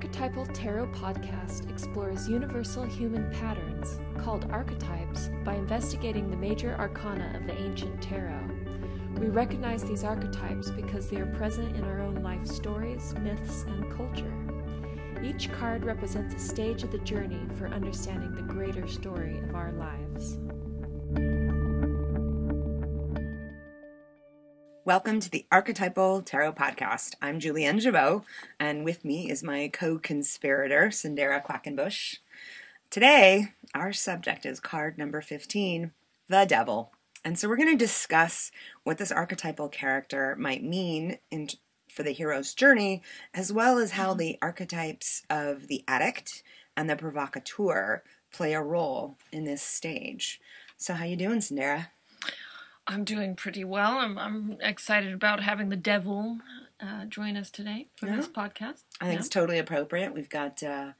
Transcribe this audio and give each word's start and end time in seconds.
Archetypal 0.00 0.46
Tarot 0.46 0.86
podcast 0.94 1.68
explores 1.68 2.26
universal 2.26 2.84
human 2.84 3.30
patterns, 3.32 4.00
called 4.16 4.50
archetypes, 4.50 5.28
by 5.44 5.56
investigating 5.56 6.30
the 6.30 6.38
major 6.38 6.74
arcana 6.78 7.30
of 7.34 7.46
the 7.46 7.54
ancient 7.60 8.00
tarot. 8.00 8.48
We 9.18 9.26
recognize 9.26 9.84
these 9.84 10.02
archetypes 10.02 10.70
because 10.70 11.10
they 11.10 11.18
are 11.18 11.34
present 11.36 11.76
in 11.76 11.84
our 11.84 12.00
own 12.00 12.22
life 12.22 12.46
stories, 12.46 13.14
myths, 13.20 13.64
and 13.64 13.92
culture. 13.94 14.32
Each 15.22 15.52
card 15.52 15.84
represents 15.84 16.34
a 16.34 16.38
stage 16.38 16.82
of 16.82 16.92
the 16.92 16.98
journey 17.00 17.46
for 17.58 17.68
understanding 17.68 18.34
the 18.34 18.54
greater 18.54 18.88
story 18.88 19.38
of 19.40 19.54
our 19.54 19.72
lives. 19.72 20.38
Welcome 24.90 25.20
to 25.20 25.30
the 25.30 25.46
Archetypal 25.52 26.20
Tarot 26.22 26.54
Podcast. 26.54 27.14
I'm 27.22 27.38
Julienne 27.38 27.78
Jabot, 27.78 28.24
and 28.58 28.84
with 28.84 29.04
me 29.04 29.30
is 29.30 29.40
my 29.40 29.70
co 29.72 30.00
conspirator, 30.00 30.86
Cyndera 30.88 31.40
Quackenbush. 31.40 32.16
Today, 32.90 33.52
our 33.72 33.92
subject 33.92 34.44
is 34.44 34.58
card 34.58 34.98
number 34.98 35.20
15, 35.20 35.92
the 36.26 36.44
Devil. 36.44 36.90
And 37.24 37.38
so 37.38 37.48
we're 37.48 37.56
going 37.56 37.70
to 37.70 37.76
discuss 37.76 38.50
what 38.82 38.98
this 38.98 39.12
archetypal 39.12 39.68
character 39.68 40.34
might 40.36 40.64
mean 40.64 41.18
in, 41.30 41.50
for 41.88 42.02
the 42.02 42.10
hero's 42.10 42.52
journey, 42.52 43.00
as 43.32 43.52
well 43.52 43.78
as 43.78 43.92
how 43.92 44.12
the 44.12 44.38
archetypes 44.42 45.22
of 45.30 45.68
the 45.68 45.84
addict 45.86 46.42
and 46.76 46.90
the 46.90 46.96
provocateur 46.96 48.02
play 48.32 48.54
a 48.54 48.60
role 48.60 49.18
in 49.30 49.44
this 49.44 49.62
stage. 49.62 50.40
So, 50.76 50.94
how 50.94 51.04
you 51.04 51.14
doing, 51.14 51.38
Cyndera? 51.38 51.90
I'm 52.90 53.04
doing 53.04 53.36
pretty 53.36 53.62
well. 53.62 53.98
I'm, 53.98 54.18
I'm 54.18 54.56
excited 54.60 55.12
about 55.14 55.40
having 55.44 55.68
the 55.68 55.76
devil 55.76 56.38
uh, 56.80 57.04
join 57.04 57.36
us 57.36 57.48
today 57.48 57.86
for 57.96 58.06
Yeah. 58.06 58.16
this 58.16 58.26
podcast. 58.26 58.82
I 59.00 59.06
think 59.06 59.20
it's 59.20 59.28
totally 59.28 59.58
appropriate. 59.60 60.12
We've 60.12 60.28
got 60.28 60.60
uh, 60.62 60.92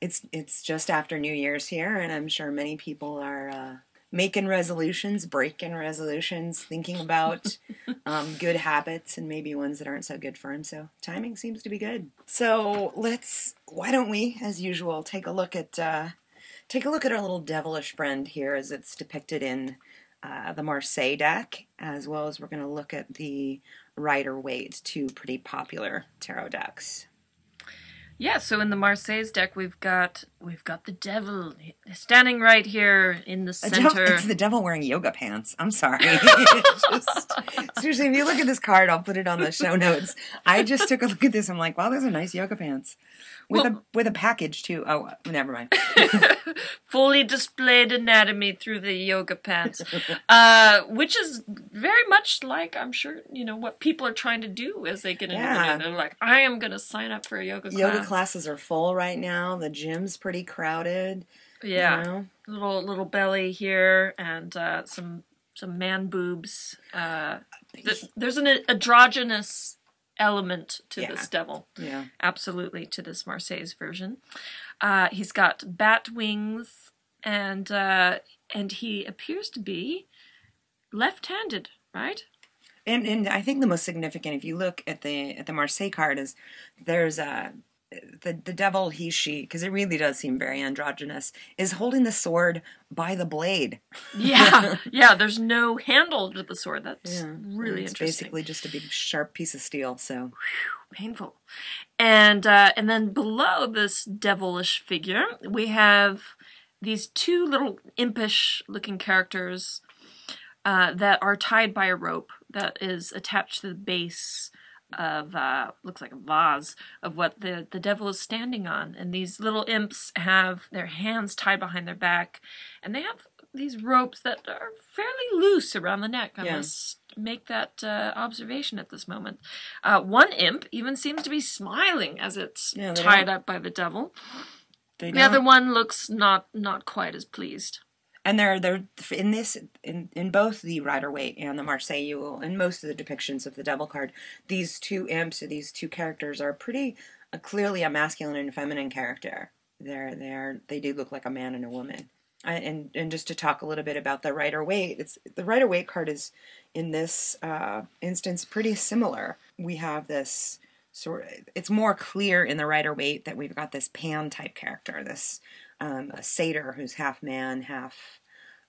it's 0.00 0.26
it's 0.30 0.62
just 0.62 0.90
after 0.90 1.18
New 1.18 1.32
Year's 1.32 1.68
here, 1.68 1.96
and 1.96 2.12
I'm 2.12 2.28
sure 2.28 2.50
many 2.50 2.76
people 2.76 3.16
are 3.18 3.48
uh, 3.48 3.76
making 4.10 4.46
resolutions, 4.46 5.24
breaking 5.24 5.74
resolutions, 5.74 6.62
thinking 6.62 7.00
about 7.00 7.56
um, 8.06 8.34
good 8.38 8.56
habits 8.56 9.16
and 9.16 9.26
maybe 9.26 9.54
ones 9.54 9.78
that 9.78 9.88
aren't 9.88 10.04
so 10.04 10.18
good 10.18 10.36
for 10.36 10.52
them. 10.52 10.64
So 10.64 10.90
timing 11.00 11.36
seems 11.36 11.62
to 11.62 11.70
be 11.70 11.78
good. 11.78 12.10
So 12.26 12.92
let's 12.94 13.54
why 13.64 13.90
don't 13.90 14.10
we, 14.10 14.36
as 14.42 14.60
usual, 14.60 15.02
take 15.02 15.26
a 15.26 15.32
look 15.32 15.56
at 15.56 15.78
uh, 15.78 16.08
take 16.68 16.84
a 16.84 16.90
look 16.90 17.06
at 17.06 17.12
our 17.12 17.22
little 17.22 17.40
devilish 17.40 17.96
friend 17.96 18.28
here 18.28 18.54
as 18.54 18.70
it's 18.70 18.94
depicted 18.94 19.42
in. 19.42 19.76
Uh, 20.22 20.52
the 20.52 20.62
Marseille 20.62 21.16
deck, 21.16 21.66
as 21.80 22.06
well 22.06 22.28
as 22.28 22.38
we're 22.38 22.46
going 22.46 22.62
to 22.62 22.68
look 22.68 22.94
at 22.94 23.14
the 23.14 23.60
Rider 23.96 24.38
Waite, 24.38 24.80
two 24.84 25.06
pretty 25.08 25.36
popular 25.36 26.04
tarot 26.20 26.50
decks. 26.50 27.06
Yeah, 28.18 28.38
so 28.38 28.60
in 28.60 28.70
the 28.70 28.76
Marseilles 28.76 29.32
deck 29.32 29.56
we've 29.56 29.80
got 29.80 30.22
we've 30.40 30.62
got 30.62 30.84
the 30.84 30.92
devil 30.92 31.54
standing 31.92 32.38
right 32.38 32.64
here 32.64 33.20
in 33.26 33.46
the 33.46 33.52
The 33.64 33.70
devil- 33.70 33.90
center. 33.90 34.14
it's 34.14 34.26
the 34.26 34.34
devil 34.36 34.62
wearing 34.62 34.84
yoga 34.84 35.10
pants. 35.10 35.56
I'm 35.58 35.72
sorry. 35.72 35.98
Just, 36.90 37.32
seriously, 37.80 38.06
if 38.06 38.16
you 38.16 38.24
look 38.24 38.38
at 38.38 38.46
this 38.46 38.60
card, 38.60 38.90
I'll 38.90 39.02
put 39.02 39.16
it 39.16 39.26
on 39.26 39.40
the 39.40 39.50
show 39.50 39.74
notes. 39.74 40.14
I 40.46 40.62
just 40.62 40.86
took 40.88 41.02
a 41.02 41.06
look 41.06 41.24
at 41.24 41.32
this. 41.32 41.48
I'm 41.50 41.58
like, 41.58 41.76
wow, 41.76 41.88
those 41.90 42.04
are 42.04 42.10
nice 42.12 42.32
yoga 42.32 42.54
pants 42.54 42.96
with 43.52 43.62
Well- 43.64 43.72
a 43.74 43.82
with 43.96 44.06
a 44.06 44.12
package 44.12 44.62
too. 44.62 44.84
Oh, 44.86 45.10
never 45.26 45.52
mind. 45.52 45.72
Fully 46.84 47.24
displayed 47.24 47.92
anatomy 47.92 48.52
through 48.52 48.80
the 48.80 48.92
yoga 48.94 49.36
pants, 49.36 49.80
uh, 50.28 50.82
which 50.88 51.16
is 51.18 51.42
very 51.48 52.04
much 52.08 52.42
like 52.42 52.76
I'm 52.76 52.92
sure 52.92 53.16
you 53.32 53.44
know 53.44 53.56
what 53.56 53.80
people 53.80 54.06
are 54.06 54.12
trying 54.12 54.40
to 54.42 54.48
do 54.48 54.86
as 54.86 55.02
they 55.02 55.14
get 55.14 55.30
into 55.30 55.42
Yeah. 55.42 55.78
They're 55.78 55.90
like, 55.90 56.16
I 56.20 56.40
am 56.40 56.58
going 56.58 56.72
to 56.72 56.78
sign 56.78 57.10
up 57.10 57.26
for 57.26 57.38
a 57.38 57.44
yoga 57.44 57.70
class. 57.70 57.78
Yoga 57.80 58.04
classes 58.04 58.46
are 58.48 58.58
full 58.58 58.94
right 58.94 59.18
now. 59.18 59.56
The 59.56 59.70
gym's 59.70 60.16
pretty 60.16 60.44
crowded. 60.44 61.24
you 61.62 61.74
Yeah, 61.74 62.02
know? 62.02 62.26
little 62.46 62.82
little 62.82 63.04
belly 63.06 63.52
here 63.52 64.14
and 64.18 64.54
uh, 64.56 64.84
some 64.84 65.22
some 65.54 65.78
man 65.78 66.06
boobs. 66.06 66.76
Uh, 66.92 67.38
th- 67.74 68.04
there's 68.16 68.36
an 68.36 68.46
androgynous 68.68 69.76
element 70.18 70.80
to 70.90 71.00
Yeah. 71.02 71.08
this 71.10 71.28
devil, 71.28 71.68
yeah. 71.78 72.04
absolutely 72.22 72.86
to 72.86 73.02
this 73.02 73.26
Marseilles 73.26 73.72
version. 73.74 74.18
Uh, 74.80 75.08
he's 75.12 75.32
got 75.32 75.76
bat 75.76 76.08
wings 76.10 76.90
and 77.22 77.70
uh, 77.70 78.18
and 78.54 78.72
he 78.72 79.04
appears 79.04 79.48
to 79.50 79.60
be 79.60 80.06
left-handed, 80.92 81.70
right? 81.94 82.24
And 82.86 83.06
and 83.06 83.28
I 83.28 83.40
think 83.42 83.60
the 83.60 83.66
most 83.66 83.84
significant, 83.84 84.34
if 84.34 84.44
you 84.44 84.56
look 84.56 84.82
at 84.86 85.02
the 85.02 85.36
at 85.36 85.46
the 85.46 85.52
Marseille 85.52 85.90
card, 85.90 86.18
is 86.18 86.34
there's 86.84 87.18
a 87.18 87.52
the 88.22 88.38
the 88.44 88.52
devil 88.52 88.90
he 88.90 89.10
she 89.10 89.42
because 89.42 89.62
it 89.62 89.70
really 89.72 89.96
does 89.96 90.18
seem 90.18 90.38
very 90.38 90.62
androgynous 90.62 91.32
is 91.58 91.72
holding 91.72 92.04
the 92.04 92.12
sword 92.12 92.62
by 92.90 93.14
the 93.14 93.24
blade. 93.26 93.80
Yeah, 94.16 94.76
yeah. 94.92 95.14
There's 95.14 95.38
no 95.38 95.76
handle 95.78 96.32
to 96.32 96.42
the 96.42 96.54
sword. 96.56 96.84
That's 96.84 97.20
Yeah, 97.22 97.34
really 97.44 97.82
it's 97.82 97.92
interesting. 97.92 98.06
basically 98.26 98.42
just 98.42 98.64
a 98.64 98.68
big 98.70 98.82
sharp 98.82 99.34
piece 99.34 99.54
of 99.54 99.60
steel. 99.60 99.98
So 99.98 100.32
painful. 100.92 101.34
And 101.98 102.46
uh, 102.46 102.70
and 102.76 102.88
then 102.88 103.12
below 103.12 103.66
this 103.66 104.04
devilish 104.04 104.80
figure, 104.84 105.24
we 105.48 105.66
have 105.68 106.22
these 106.80 107.06
two 107.08 107.46
little 107.46 107.78
impish 107.96 108.62
looking 108.68 108.98
characters 108.98 109.80
uh, 110.64 110.94
that 110.94 111.18
are 111.22 111.36
tied 111.36 111.74
by 111.74 111.86
a 111.86 111.96
rope 111.96 112.30
that 112.48 112.78
is 112.80 113.10
attached 113.12 113.60
to 113.62 113.68
the 113.68 113.74
base 113.74 114.50
of 114.94 115.34
uh, 115.34 115.72
looks 115.82 116.00
like 116.00 116.12
a 116.12 116.16
vase 116.16 116.76
of 117.02 117.16
what 117.16 117.40
the 117.40 117.66
the 117.70 117.80
devil 117.80 118.08
is 118.08 118.20
standing 118.20 118.66
on. 118.66 118.94
And 118.98 119.12
these 119.12 119.40
little 119.40 119.64
imps 119.68 120.12
have 120.16 120.64
their 120.72 120.86
hands 120.86 121.34
tied 121.34 121.60
behind 121.60 121.86
their 121.88 121.94
back, 121.94 122.40
and 122.82 122.94
they 122.94 123.02
have 123.02 123.26
these 123.54 123.82
ropes 123.82 124.20
that 124.20 124.48
are 124.48 124.70
fairly 124.96 125.12
loose 125.34 125.76
around 125.76 126.00
the 126.00 126.08
neck. 126.08 126.32
I 126.38 126.44
Yeah. 126.44 126.56
must 126.56 126.98
make 127.16 127.46
that 127.48 127.84
uh, 127.84 128.12
observation 128.16 128.78
at 128.78 128.88
this 128.88 129.06
moment. 129.06 129.40
Uh, 129.84 130.00
one 130.00 130.32
imp 130.32 130.66
even 130.72 130.96
seems 130.96 131.22
to 131.22 131.28
be 131.30 131.40
smiling 131.40 132.18
as 132.18 132.38
it's 132.38 132.72
Yeah, 132.74 132.94
tied 132.94 133.26
don't- 133.26 133.34
up 133.36 133.46
by 133.46 133.58
the 133.58 133.68
devil. 133.68 134.14
they 134.98 135.10
The 135.12 135.20
other 135.20 135.36
don't- 135.36 135.44
one 135.44 135.74
looks 135.74 136.08
not 136.08 136.46
not 136.54 136.86
quite 136.86 137.14
as 137.14 137.26
pleased. 137.26 137.80
And 138.24 138.38
they're 138.38 138.60
they're 138.60 138.84
in 139.10 139.30
this 139.30 139.56
in 139.82 140.08
in 140.12 140.30
both 140.30 140.62
the 140.62 140.80
Rider 140.80 141.10
Waite 141.10 141.36
and 141.38 141.58
the 141.58 141.62
Marseille 141.62 142.40
in 142.42 142.56
most 142.56 142.84
of 142.84 142.88
the 142.94 143.04
depictions 143.04 143.46
of 143.46 143.54
the 143.56 143.62
devil 143.64 143.86
card 143.86 144.12
these 144.48 144.78
two 144.78 145.06
imps 145.08 145.42
or 145.42 145.46
these 145.46 145.72
two 145.72 145.88
characters 145.88 146.40
are 146.40 146.52
pretty 146.52 146.96
uh, 147.32 147.38
clearly 147.38 147.82
a 147.82 147.90
masculine 147.90 148.36
and 148.36 148.54
feminine 148.54 148.90
character. 148.90 149.50
They're 149.80 150.14
they're 150.14 150.60
they 150.68 150.80
do 150.80 150.94
look 150.94 151.10
like 151.12 151.26
a 151.26 151.30
man 151.30 151.54
and 151.54 151.64
a 151.64 151.70
woman. 151.70 152.08
I- 152.44 152.54
and 152.54 152.90
and 152.94 153.10
just 153.10 153.26
to 153.28 153.34
talk 153.34 153.62
a 153.62 153.66
little 153.66 153.84
bit 153.84 153.96
about 153.96 154.22
the 154.22 154.32
Rider 154.32 154.62
Waite 154.64 154.98
it's 155.00 155.18
the 155.34 155.44
Rider 155.44 155.66
Waite 155.66 155.86
card 155.88 156.08
is 156.08 156.32
in 156.74 156.90
this 156.90 157.36
uh, 157.42 157.82
instance 158.00 158.44
pretty 158.44 158.74
similar. 158.74 159.38
We 159.58 159.76
have 159.76 160.06
this 160.06 160.58
sort 160.92 161.24
of 161.24 161.30
it's 161.54 161.70
more 161.70 161.94
clear 161.94 162.44
in 162.44 162.56
the 162.56 162.66
Rider 162.66 162.92
Waite 162.94 163.24
that 163.24 163.36
we've 163.36 163.54
got 163.56 163.72
this 163.72 163.88
pan 163.88 164.30
type 164.30 164.54
character 164.54 165.02
this 165.04 165.40
um, 165.82 166.10
a 166.14 166.22
satyr 166.22 166.72
who's 166.76 166.94
half 166.94 167.22
man, 167.22 167.62
half 167.62 168.20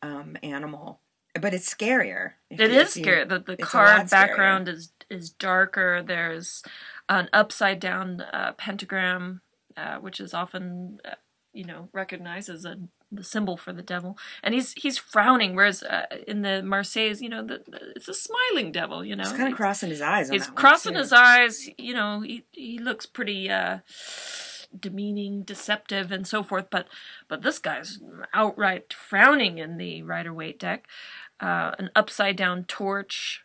um, 0.01 0.35
animal. 0.43 0.99
But 1.39 1.53
it's 1.53 1.73
scarier. 1.73 2.33
It 2.49 2.59
you- 2.59 2.65
is 2.65 2.95
you- 2.97 3.03
scary. 3.03 3.25
The 3.25 3.39
the 3.39 4.07
background 4.09 4.67
is 4.67 4.91
is 5.09 5.29
darker. 5.29 6.03
There's 6.05 6.63
an 7.09 7.29
upside 7.31 7.79
down 7.79 8.21
uh, 8.21 8.53
pentagram, 8.57 9.41
uh, 9.77 9.97
which 9.97 10.19
is 10.19 10.33
often 10.33 10.99
uh, 11.05 11.15
you 11.53 11.65
know 11.65 11.89
recognized 11.93 12.49
as 12.49 12.65
a 12.65 12.77
the 13.11 13.23
symbol 13.23 13.57
for 13.57 13.71
the 13.71 13.81
devil, 13.83 14.17
and 14.41 14.53
he's 14.55 14.73
he's 14.73 14.97
frowning. 14.97 15.55
Whereas 15.55 15.83
uh, 15.83 16.05
in 16.27 16.41
the 16.41 16.63
Marseilles, 16.63 17.21
you 17.21 17.29
know, 17.29 17.43
the, 17.43 17.61
the, 17.67 17.79
it's 17.95 18.07
a 18.07 18.13
smiling 18.13 18.71
devil. 18.71 19.05
You 19.05 19.15
know, 19.15 19.23
He's 19.23 19.33
kind 19.33 19.51
of 19.51 19.55
crossing 19.55 19.89
his 19.91 20.01
eyes. 20.01 20.29
On 20.29 20.33
He's 20.33 20.47
crossing 20.47 20.95
his 20.95 21.13
eyes. 21.13 21.69
You 21.77 21.93
know, 21.93 22.21
he 22.21 22.43
he 22.51 22.79
looks 22.79 23.05
pretty 23.05 23.49
uh, 23.49 23.79
demeaning, 24.79 25.43
deceptive, 25.43 26.11
and 26.11 26.27
so 26.27 26.43
forth. 26.43 26.67
But 26.69 26.87
but 27.27 27.41
this 27.41 27.59
guy's 27.59 27.99
outright 28.33 28.93
frowning 28.93 29.57
in 29.57 29.77
the 29.77 30.03
Rider 30.03 30.33
Waite 30.33 30.59
deck. 30.59 30.87
Uh, 31.39 31.71
an 31.77 31.89
upside 31.95 32.35
down 32.35 32.63
torch 32.65 33.43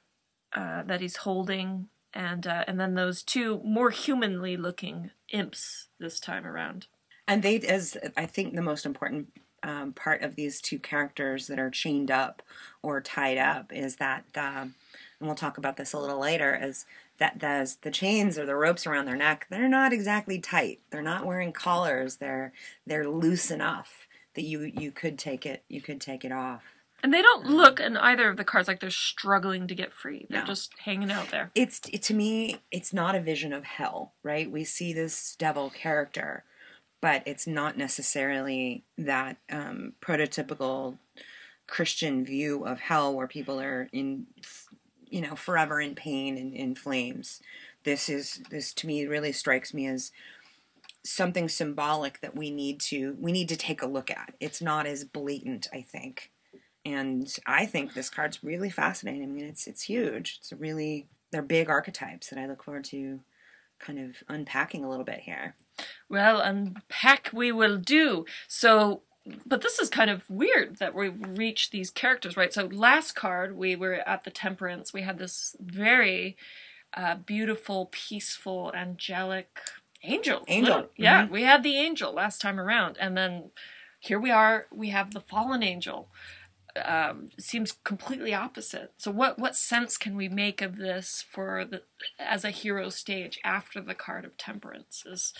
uh, 0.52 0.82
that 0.84 1.00
he's 1.00 1.16
holding, 1.16 1.88
and 2.14 2.46
uh, 2.46 2.64
and 2.66 2.78
then 2.78 2.94
those 2.94 3.22
two 3.22 3.60
more 3.64 3.90
humanly 3.90 4.56
looking 4.56 5.10
imps 5.30 5.88
this 5.98 6.20
time 6.20 6.46
around. 6.46 6.86
And 7.26 7.42
they, 7.42 7.58
as 7.60 7.96
I 8.16 8.26
think, 8.26 8.54
the 8.54 8.62
most 8.62 8.86
important 8.86 9.28
um, 9.62 9.92
part 9.92 10.22
of 10.22 10.36
these 10.36 10.60
two 10.60 10.78
characters 10.78 11.46
that 11.48 11.58
are 11.58 11.70
chained 11.70 12.10
up 12.10 12.42
or 12.82 13.00
tied 13.00 13.38
up 13.38 13.72
is 13.72 13.96
that, 13.96 14.25
um, 14.36 14.75
and 15.19 15.26
we'll 15.26 15.34
talk 15.34 15.58
about 15.58 15.76
this 15.76 15.92
a 15.92 15.98
little 15.98 16.20
later, 16.20 16.58
is 16.60 16.86
that 17.19 17.41
the 17.41 17.91
chains 17.91 18.38
or 18.38 18.47
the 18.47 18.55
ropes 18.56 18.87
around 18.87 19.06
their 19.06 19.17
neck 19.17 19.47
they're 19.50 19.69
not 19.69 19.93
exactly 19.93 20.38
tight. 20.38 20.81
They're 20.91 21.03
not 21.03 21.26
wearing 21.26 21.53
collars. 21.53 22.17
They're 22.17 22.53
they're 22.87 23.09
loose 23.09 23.50
enough 23.50 24.06
that 24.35 24.43
you 24.43 24.62
you 24.79 24.91
could 24.93 25.19
take 25.19 25.44
it 25.47 25.65
you 25.69 25.81
could 25.81 26.00
take 26.00 26.25
it 26.25 26.32
off. 26.32 26.65
And 27.00 27.15
they 27.15 27.23
don't 27.23 27.47
look 27.47 27.79
in 27.79 27.97
either 27.97 28.29
of 28.29 28.37
the 28.37 28.44
cards 28.44 28.67
like 28.67 28.81
they're 28.81 28.91
struggling 28.91 29.69
to 29.69 29.75
get 29.75 29.93
free. 29.93 30.26
They're 30.29 30.41
No. 30.41 30.47
just 30.47 30.73
hanging 30.85 31.12
out 31.12 31.31
there. 31.31 31.50
it's 31.55 31.81
it, 31.93 32.03
to 32.03 32.15
me 32.15 32.61
it's 32.73 32.93
not 32.93 33.15
a 33.15 33.21
vision 33.21 33.53
of 33.53 33.64
hell 33.64 34.14
right 34.25 34.50
we 34.50 34.64
see 34.64 34.93
this 34.93 35.37
devil 35.38 35.71
character 35.71 36.44
but 37.00 37.23
it's 37.26 37.47
not 37.47 37.76
necessarily 37.79 38.82
that 38.97 39.37
um, 39.50 39.93
prototypical 40.00 40.99
christian 41.69 42.25
view 42.25 42.64
of 42.64 42.81
hell 42.81 43.14
where 43.14 43.29
people 43.29 43.61
are 43.61 43.88
in 43.93 44.26
you 45.10 45.20
know 45.20 45.34
forever 45.34 45.81
in 45.81 45.94
pain 45.94 46.37
and 46.37 46.55
in 46.55 46.75
flames 46.75 47.40
this 47.84 48.08
is 48.08 48.43
this 48.50 48.72
to 48.72 48.87
me 48.87 49.06
really 49.06 49.32
strikes 49.32 49.72
me 49.72 49.87
as 49.87 50.12
something 51.05 51.49
symbolic 51.49 52.20
that 52.20 52.37
we 52.37 52.50
need 52.50 52.81
to 52.81 53.16
we 53.20 53.32
need 53.32 53.49
to 53.49 53.56
take 53.56 53.82
a 53.82 53.87
look 53.87 54.10
at 54.10 54.34
it's 54.40 54.60
not 54.60 54.87
as 54.87 55.05
blatant 55.05 55.66
i 55.72 55.81
think 55.81 56.31
and 56.84 57.28
I 57.44 57.66
think 57.66 57.93
this 57.93 58.08
card's 58.08 58.43
really 58.43 58.70
fascinating. 58.70 59.22
I 59.22 59.26
mean, 59.26 59.44
it's 59.44 59.66
it's 59.66 59.82
huge. 59.82 60.38
It's 60.40 60.52
really 60.52 61.06
they're 61.31 61.43
big 61.43 61.69
archetypes 61.69 62.31
that 62.31 62.38
I 62.38 62.46
look 62.46 62.62
forward 62.62 62.84
to 62.84 63.20
kind 63.78 63.99
of 63.99 64.22
unpacking 64.28 64.84
a 64.84 64.88
little 64.88 65.04
bit 65.04 65.20
here. 65.20 65.54
Well, 66.08 66.40
unpack 66.40 67.31
we 67.32 67.52
will 67.52 67.76
do. 67.76 68.25
So, 68.49 69.02
but 69.46 69.62
this 69.62 69.78
is 69.78 69.88
kind 69.88 70.10
of 70.10 70.28
weird 70.28 70.76
that 70.76 70.94
we 70.94 71.08
reach 71.08 71.70
these 71.70 71.90
characters, 71.90 72.36
right? 72.36 72.52
So, 72.52 72.66
last 72.66 73.12
card, 73.12 73.56
we 73.56 73.76
were 73.76 73.94
at 73.94 74.25
the 74.25 74.30
Temperance. 74.30 74.92
We 74.92 75.02
had 75.02 75.19
this 75.19 75.56
very 75.60 76.36
uh, 76.94 77.16
beautiful, 77.16 77.88
peaceful, 77.92 78.72
angelic 78.75 79.60
angel. 80.02 80.44
Angel, 80.48 80.75
Literally. 80.75 80.90
Yeah, 80.96 81.26
we 81.26 81.42
had 81.42 81.62
the 81.62 81.76
angel 81.76 82.12
last 82.12 82.40
time 82.40 82.58
around. 82.60 82.96
And 82.98 83.16
then 83.16 83.50
here 84.00 84.19
we 84.19 84.30
are, 84.30 84.66
we 84.72 84.90
have 84.90 85.12
the 85.12 85.20
fallen 85.20 85.62
angel. 85.62 86.08
Um, 86.84 87.30
seems 87.38 87.72
completely 87.72 88.32
opposite. 88.32 88.92
So, 88.98 89.10
what 89.10 89.38
what 89.38 89.56
sense 89.56 89.96
can 89.96 90.14
we 90.14 90.28
make 90.28 90.62
of 90.62 90.76
this 90.76 91.25
for 91.28 91.64
the 91.64 91.82
as 92.20 92.44
a 92.44 92.50
hero 92.50 92.88
stage 92.88 93.40
after 93.42 93.80
the 93.80 93.94
card 93.94 94.25
of 94.25 94.36
Temperance? 94.36 95.02
Is 95.04 95.32